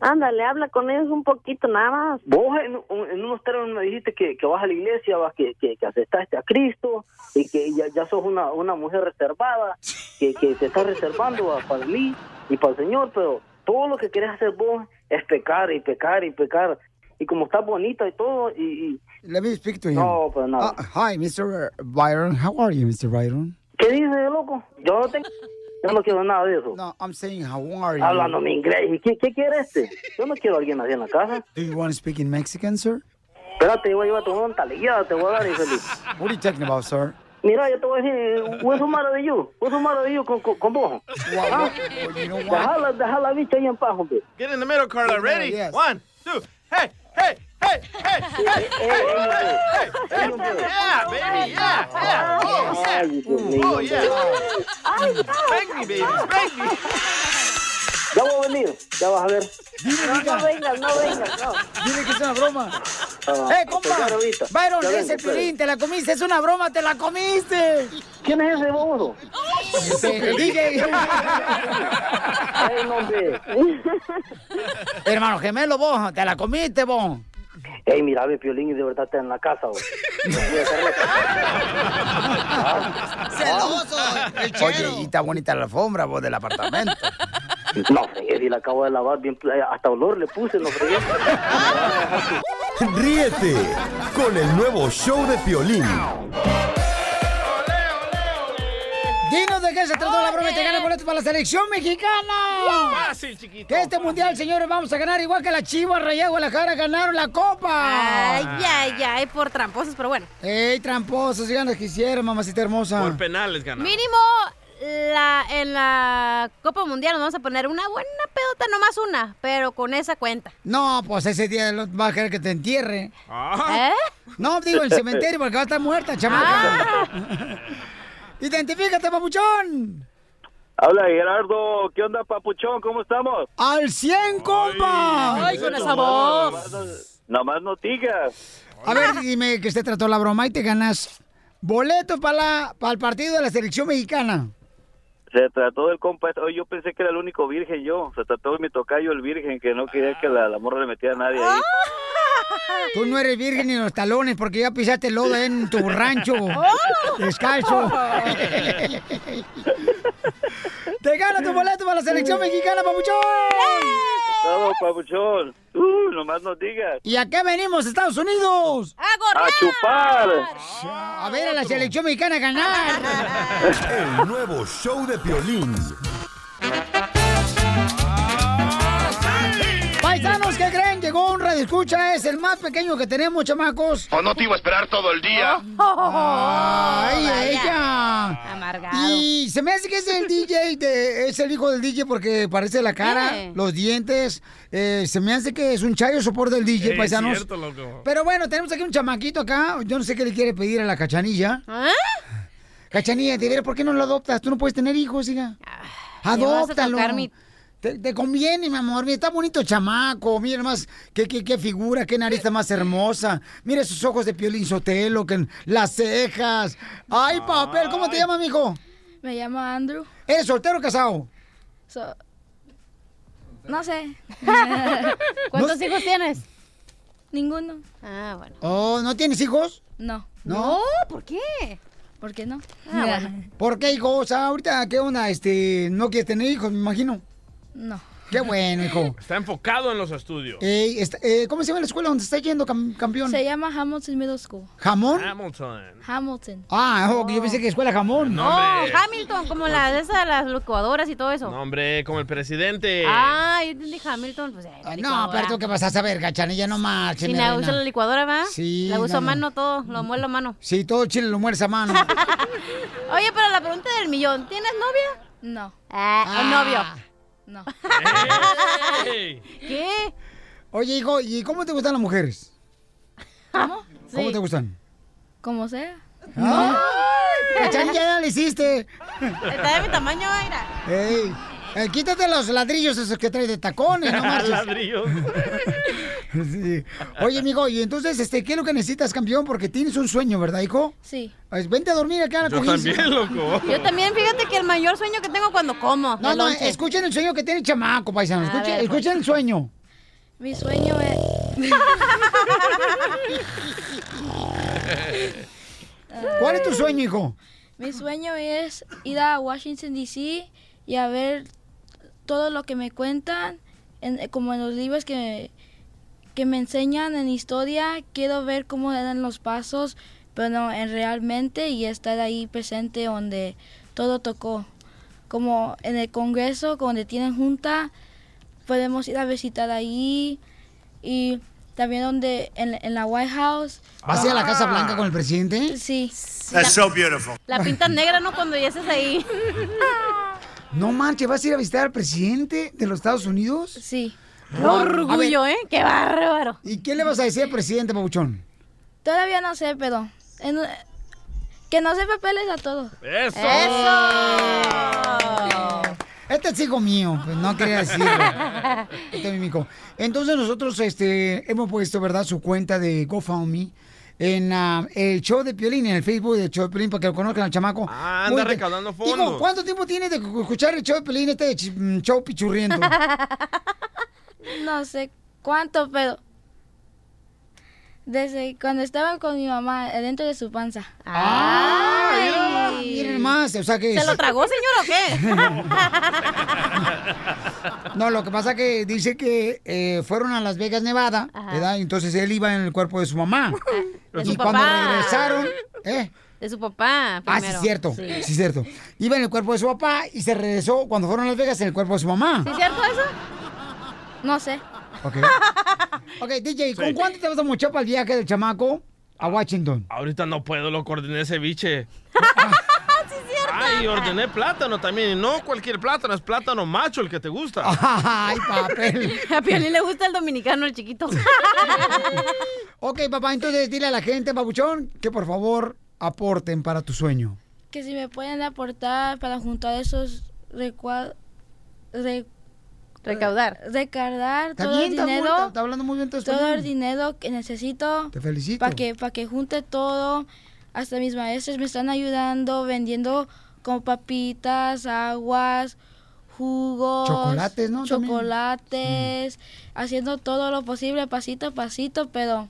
[0.00, 2.20] Ándale, habla con ellos un poquito nada más.
[2.26, 2.74] Vos en,
[3.10, 5.86] en unos términos me dijiste que, que vas a la iglesia, vas que, que, que
[5.86, 7.04] aceptaste a Cristo
[7.34, 9.76] y que ya, ya sos una, una mujer reservada,
[10.18, 12.14] que, que te estás reservando a- para mí
[12.48, 16.22] y para el Señor, pero todo lo que querés hacer vos es pecar y pecar
[16.24, 16.78] y pecar.
[17.18, 18.62] Y como estás bonita y todo, y...
[18.62, 19.94] y- Let me speak to him.
[19.96, 20.74] No, pues nada.
[20.76, 21.70] Ah, hi, Mr.
[21.82, 22.36] Byron.
[22.36, 23.08] How are you, Mr.
[23.08, 23.56] Byron?
[23.78, 24.62] ¿Qué dices, loco?
[24.84, 25.26] Yo no tengo...
[25.84, 26.74] Yo no quiero nada de eso.
[26.76, 28.04] No, I'm saying, how are you?
[28.04, 28.90] Hablando mi inglés.
[28.90, 29.90] ¿Y qué, qué quiere este?
[30.18, 31.44] Yo no quiero a alguien así en la casa.
[31.54, 33.02] Do you want to speak in Mexican, sir?
[33.52, 35.82] Espérate, yo voy a llevar tu talillada, te voy a dar, infeliz.
[36.18, 37.14] What are you talking about, sir?
[37.42, 39.50] Mira, yo te voy a decir, what's the matter with you?
[39.60, 41.02] What's the matter with you con, con, con vos?
[41.52, 41.70] ¿Ah?
[42.14, 44.22] Dejala, deja la bicha ahí en paz, hombre.
[44.38, 45.20] Get in the middle, Carla.
[45.20, 45.50] Ready?
[45.50, 45.74] Yes.
[45.74, 46.40] One, two.
[46.72, 49.00] Hey, hey, hey, hey, hey, hey,
[50.10, 50.30] hey.
[50.60, 52.40] Yeah, baby, yeah, yeah.
[52.44, 52.48] Oh,
[52.84, 53.64] yeah.
[53.64, 55.22] Oh, yeah.
[55.22, 56.68] Spank me, baby, spank me.
[58.14, 59.50] Ya voy a venir, ya vas a ver.
[59.84, 59.90] No,
[60.22, 61.52] no vengas, no vengas, no.
[61.84, 62.82] Dile que es una broma.
[63.26, 63.88] Ah, ¡Eh, compa!
[63.96, 64.46] pues ahorita.
[64.50, 67.88] Byron, Ya es vengo, el Piolín, te la comiste, es una broma, te la comiste.
[68.22, 69.16] ¿Quién es ese bobo?
[70.36, 70.84] DJ.
[72.54, 73.40] Ay, no, hombre.
[75.04, 77.18] Hermano gemelo, vos, te la comiste, vos.
[77.86, 79.82] Ey, mira, ve, Piolín, y de verdad está en la casa, güey.
[83.30, 83.96] Celoso,
[84.64, 86.94] Oye, y está bonita la alfombra, vos, del apartamento.
[87.90, 89.38] No, si la acabo de lavar bien,
[89.70, 90.96] hasta olor le puse, no fregué.
[92.96, 93.54] Ríete
[94.14, 95.84] con el nuevo show de Piolín.
[99.74, 102.34] De qué se trató la broma y te gana boletos para la selección mexicana.
[103.08, 103.66] Fácil, chiquito.
[103.66, 107.28] Que este mundial, señores, vamos a ganar igual que la Chivas Rayada Guadalajara ganaron la
[107.28, 108.36] copa.
[108.36, 110.26] Ay, ay, ay, por tramposos, pero bueno.
[110.42, 113.02] Ey, tramposos, sigan los que hicieron, mamacita hermosa.
[113.02, 113.90] Por penales ganamos.
[113.90, 114.16] Mínimo
[114.80, 119.72] la, en la Copa Mundial nos vamos a poner una buena pedota, nomás una, pero
[119.72, 120.52] con esa cuenta.
[120.62, 123.10] No, pues ese día va a querer que te entierre.
[123.70, 123.92] ¿Eh?
[124.38, 127.08] No, digo el cementerio porque va a estar muerta, chamaca.
[128.40, 130.06] Identifícate, papuchón.
[130.76, 132.80] Habla Gerardo, ¿qué onda, papuchón?
[132.80, 133.48] ¿Cómo estamos?
[133.56, 135.46] Al 100, compa.
[135.46, 137.20] Ay, con esa voz.
[137.28, 138.64] Nomás no digas.
[138.84, 141.22] A ver, dime que se trató la broma y te ganas
[141.60, 144.48] boletos para la- para el partido de la selección mexicana.
[145.32, 148.12] Se trató del compa, este- oye, yo pensé que era el único virgen yo.
[148.14, 150.86] Se trató de mi tocayo, el virgen, que no quería que la, la morra le
[150.86, 151.60] metiera a nadie ahí.
[152.94, 156.34] Tú no eres virgen ni los talones porque ya pisaste lodo en tu rancho.
[157.18, 157.90] Descalzo.
[161.02, 163.14] Te gana tu boleto para la selección mexicana, papuchón.
[164.42, 165.54] Todo, papuchón.
[165.74, 167.00] Uh, nomás no digas.
[167.02, 168.94] ¿Y a qué venimos, Estados Unidos?
[168.96, 170.30] A chupar.
[170.84, 173.02] A ver a la selección mexicana ganar.
[173.90, 175.74] El nuevo show de Piolín.
[181.14, 184.08] Llegó un radio escucha, es el más pequeño que tenemos, chamacos.
[184.10, 185.58] ¿O no te iba a esperar todo el día?
[185.78, 187.50] Ay, vaya.
[187.50, 188.52] ella.
[188.52, 188.96] Amargado.
[189.16, 192.48] Y se me hace que es el DJ, de- es el hijo del DJ porque
[192.50, 193.52] parece la cara, Eh.
[193.54, 194.42] los dientes.
[194.72, 197.36] eh, se me hace que es un chayo soporte del DJ, Es paisanos.
[197.36, 198.02] cierto, loco.
[198.04, 199.76] Pero bueno, tenemos aquí un chamaquito acá.
[199.84, 201.62] Yo no sé qué le quiere pedir a la cachanilla.
[201.68, 201.86] ¿Ah?
[202.90, 204.40] Cachanilla, te diré, ¿por qué no lo adoptas?
[204.40, 205.56] Tú no puedes tener hijos, hija.
[206.24, 206.96] Ah, me vas a Adóptalo.
[206.96, 207.30] tocar mi-
[207.84, 209.04] Te, te conviene, mi amor.
[209.04, 210.40] Mira, está bonito el chamaco.
[210.40, 213.42] Mira más, qué, qué, qué figura, qué nariz más hermosa.
[213.62, 216.78] Mira esos ojos de piolín sotelo, que, las cejas.
[217.10, 218.74] Ay, papel, ¿cómo te llamas, mijo?
[219.20, 220.02] Me llamo Andrew.
[220.26, 221.28] ¿Eres soltero o casado?
[221.86, 222.16] So-
[223.68, 224.16] no sé.
[225.50, 226.38] ¿Cuántos hijos tienes?
[227.32, 227.82] Ninguno.
[228.02, 228.56] Ah, bueno.
[228.60, 229.82] Oh, ¿no tienes hijos?
[229.98, 230.26] No.
[230.42, 230.78] ¿No?
[231.06, 231.78] ¿por qué?
[232.18, 232.62] ¿Por qué no?
[232.90, 233.44] Ah, bueno.
[233.58, 234.16] ¿Por qué, hijo?
[234.16, 235.28] O sea, ahorita, ¿qué onda?
[235.28, 237.20] Este, ¿no quieres tener hijos, me imagino?
[237.74, 238.00] No.
[238.30, 239.14] Qué bueno, hijo.
[239.20, 240.56] Está enfocado en los estudios.
[240.62, 243.30] Ey, está- eh, ¿Cómo se llama la escuela donde está yendo, cam- campeón?
[243.30, 244.64] Se llama Hamilton Middle School.
[244.78, 245.22] ¿Jamón?
[245.22, 245.82] Hamilton.
[246.04, 246.64] Hamilton.
[246.70, 248.34] Ah, ojo, que yo pensé que escuela jamón.
[248.34, 248.92] No, Oh, hombre.
[248.96, 251.50] Hamilton, como la de esas, las licuadoras y todo eso.
[251.50, 253.04] No, hombre, como el presidente.
[253.06, 256.66] Ah, yo entendí Hamilton, pues eh, la No, pero tú qué vas a saber, cachanilla,
[256.66, 257.54] no marches, Si reina.
[257.56, 258.44] uso la licuadora, ¿va?
[258.50, 259.26] Sí, La uso no, a no.
[259.26, 260.56] mano todo, lo muelo a mano.
[260.60, 261.92] Sí, todo chile lo mueres a mano.
[263.12, 265.28] Oye, pero la pregunta del millón, ¿tienes novia?
[265.42, 265.72] No.
[265.90, 266.80] Ah, ¿o novio?
[267.46, 267.64] No.
[269.04, 270.14] ¿Qué?
[270.70, 272.52] Oye, hijo, ¿y cómo te gustan las mujeres?
[273.52, 273.84] ¿Cómo?
[274.12, 274.32] ¿Cómo Sí.
[274.32, 274.76] te gustan?
[275.40, 275.96] Como sea.
[276.36, 276.74] ¡Ay!
[277.58, 278.86] Cachanilla, ya le hiciste.
[279.20, 280.66] Está de mi tamaño, mira.
[280.88, 281.32] Ey,
[281.74, 284.50] eh, quítate los ladrillos esos que traes de tacones, no marches.
[284.50, 285.08] Ladrillos.
[286.34, 286.82] Sí.
[287.20, 289.44] Oye, amigo, y entonces, este, ¿qué es lo que necesitas, campeón?
[289.44, 290.92] Porque tienes un sueño, ¿verdad, hijo?
[291.00, 291.32] Sí.
[291.48, 293.62] Pues, vente a dormir acá a la Yo también, loco.
[293.70, 296.16] Yo también, fíjate que el mayor sueño que tengo cuando como.
[296.16, 296.68] No, no, lonche.
[296.68, 298.42] escuchen el sueño que tiene el chamaco, paisano.
[298.42, 298.82] Escuchen, ver, pues.
[298.82, 299.70] escuchen el sueño.
[300.40, 301.16] Mi sueño es...
[306.40, 307.36] ¿Cuál es tu sueño, hijo?
[307.78, 310.48] Mi sueño es ir a Washington, D.C.
[310.86, 311.44] y a ver
[312.26, 313.58] todo lo que me cuentan,
[314.00, 315.50] en- como en los libros que,
[316.34, 318.02] que me enseñan en historia.
[318.12, 319.96] Quiero ver cómo eran los pasos,
[320.34, 323.56] pero no, en realmente y estar ahí presente donde
[323.94, 324.66] todo tocó.
[325.28, 327.90] Como en el Congreso, donde tienen junta,
[328.66, 330.38] podemos ir a visitar ahí
[331.02, 331.40] y
[331.74, 333.80] también donde en, en la White House.
[334.06, 335.76] ¿Vas a ir a la Casa Blanca con el presidente?
[335.76, 336.12] Sí.
[336.52, 337.36] That's so beautiful.
[337.46, 338.32] La pintas negra, ¿no?
[338.32, 339.24] Cuando ya estés ahí.
[340.76, 343.70] No manches, ¿vas a ir a visitar al presidente de los Estados Unidos?
[343.80, 344.14] Sí.
[344.54, 345.56] Qué orgullo, ¿eh?
[345.70, 346.58] Qué bárbaro.
[346.62, 348.42] ¿Y qué le vas a decir al presidente, Pabuchón?
[349.02, 350.08] Todavía no sé, pero
[350.40, 350.58] en-
[351.70, 352.90] que no sé papeles a todos.
[353.02, 353.36] ¡Eso!
[356.28, 358.06] Este es hijo mío, pues no quería decirlo.
[359.12, 359.66] Este es mi mico.
[359.98, 363.70] Entonces nosotros este, hemos puesto, ¿verdad?, su cuenta de GoFundMe
[364.18, 367.06] en ah, el show de Piolín, en el Facebook del show de Piolín, para que
[367.08, 367.86] lo conozcan al chamaco.
[367.88, 369.38] Ah, anda recaudando fondos.
[369.38, 372.76] ¿cuánto tiempo tienes de escuchar el show de Piolín, este mm, show pichurriendo?
[374.62, 375.10] No sé
[375.40, 376.18] cuánto, pero
[378.06, 380.84] desde cuando estaba con mi mamá dentro de su panza.
[381.04, 382.94] ¡Ay!
[382.96, 383.98] Miren más, o sea que...
[383.98, 385.64] ¿Se lo tragó, señor, o qué?
[387.94, 391.76] No, lo que pasa que dice que eh, fueron a Las Vegas, Nevada, ¿verdad?
[391.78, 393.52] Entonces él iba en el cuerpo de su mamá.
[394.12, 394.88] De y su cuando papá.
[394.88, 395.46] regresaron,
[395.84, 396.10] ¿eh?
[396.40, 398.02] De su papá, Ah, sí, cierto, Sí.
[398.06, 398.64] sí, es cierto.
[398.98, 401.60] Iba en el cuerpo de su papá y se regresó cuando fueron a Las Vegas
[401.60, 402.42] en el cuerpo de su mamá.
[402.44, 403.00] ¿Sí es cierto eso?
[404.24, 404.58] No sé.
[405.02, 405.16] Ok.
[406.20, 408.82] Ok, DJ, ¿con cuánto te vas a mochar para el viaje del chamaco
[409.18, 409.86] a Washington?
[409.88, 411.86] Ahorita no puedo, lo ordené ceviche.
[413.52, 415.10] Ay, ordené plátano también.
[415.10, 417.62] Y no cualquier plátano, es plátano macho el que te gusta.
[417.64, 419.20] Ay, papel.
[419.34, 421.08] A Piolín le gusta el dominicano, el chiquito.
[422.80, 427.38] Ok, papá, entonces dile a la gente, babuchón, que por favor aporten para tu sueño.
[427.70, 431.16] Que si me pueden aportar para juntar esos recuadros.
[433.04, 433.60] Recaudar.
[433.70, 435.34] Recaudar Está todo bien, el está muy- dinero.
[435.34, 436.56] está- está hablando muy bien tu Todo español.
[436.58, 438.10] el dinero que necesito.
[438.10, 438.58] Te felicito.
[438.60, 440.26] Para que, para que junte todo.
[440.72, 443.28] Hasta mis maestros me están ayudando vendiendo
[443.62, 445.76] como papitas, aguas,
[446.36, 447.08] jugos.
[447.08, 447.84] Chocolates, ¿no?
[447.84, 448.10] También.
[448.10, 449.38] Chocolates.
[449.74, 452.48] Haciendo todo lo posible, pasito a pasito, pero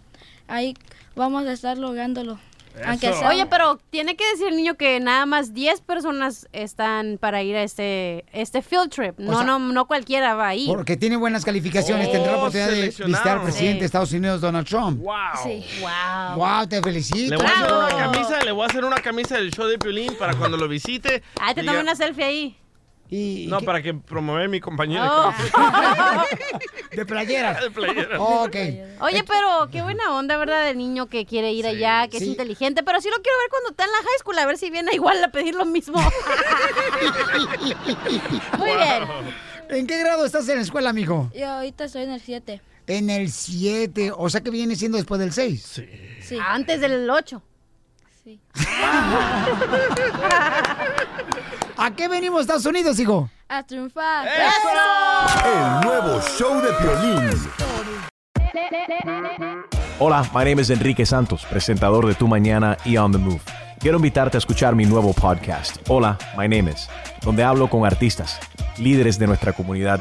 [0.48, 0.74] ahí
[1.16, 2.38] vamos a estar lográndolo.
[2.86, 7.18] Aunque sea Oye, pero tiene que decir el niño que nada más 10 personas están
[7.20, 9.18] para ir a este, este field trip.
[9.18, 10.66] No, sea- no, no cualquiera va a ir.
[10.68, 13.78] Porque tiene buenas calificaciones, Oh, tendrá la oportunidad de visitar al presidente Sí.
[13.80, 15.00] de Estados Unidos, Donald Trump.
[15.02, 15.14] Wow.
[15.42, 15.64] Sí.
[15.80, 16.36] Wow.
[16.36, 17.30] Wow, te felicito.
[17.30, 19.78] Le voy a hacer una camisa, le voy a hacer una camisa del show de
[19.78, 21.22] Piolín para cuando lo visite.
[21.40, 22.56] Ah, te diga- tomé una selfie ahí.
[23.10, 25.04] Y, No, para que promueva mi compañero.
[25.06, 25.32] Oh.
[26.96, 27.60] de playera.
[27.60, 28.20] de playera.
[28.20, 28.56] Ok.
[29.00, 30.64] Oye, pero qué buena onda, ¿verdad?
[30.64, 32.24] Del niño que quiere ir allá, que Sí.
[32.24, 32.82] es inteligente.
[32.82, 34.92] Pero sí lo quiero ver cuando está en la high school, a ver si viene
[34.94, 36.00] igual a pedir lo mismo.
[38.58, 39.04] Muy bien.
[39.68, 41.30] ¿En qué grado estás en la escuela, amigo?
[41.34, 42.60] Yo ahorita estoy en el 7.
[42.86, 45.62] En el 7, o sea que viene siendo después del 6.
[45.62, 45.88] Sí.
[46.22, 46.38] Sí.
[46.40, 47.42] Antes del 8.
[48.24, 48.40] Sí.
[51.76, 53.28] ¿A qué venimos, Estados Unidos, hijo?
[53.48, 54.26] A triunfar.
[55.44, 57.30] El nuevo show de Piolín.
[59.98, 63.42] Hola, my name is Enrique Santos, presentador de Tu Mañana y On the Move.
[63.78, 66.88] Quiero invitarte a escuchar mi nuevo podcast, Hola, my name is,
[67.20, 68.40] donde hablo con artistas,
[68.78, 70.00] líderes de nuestra comunidad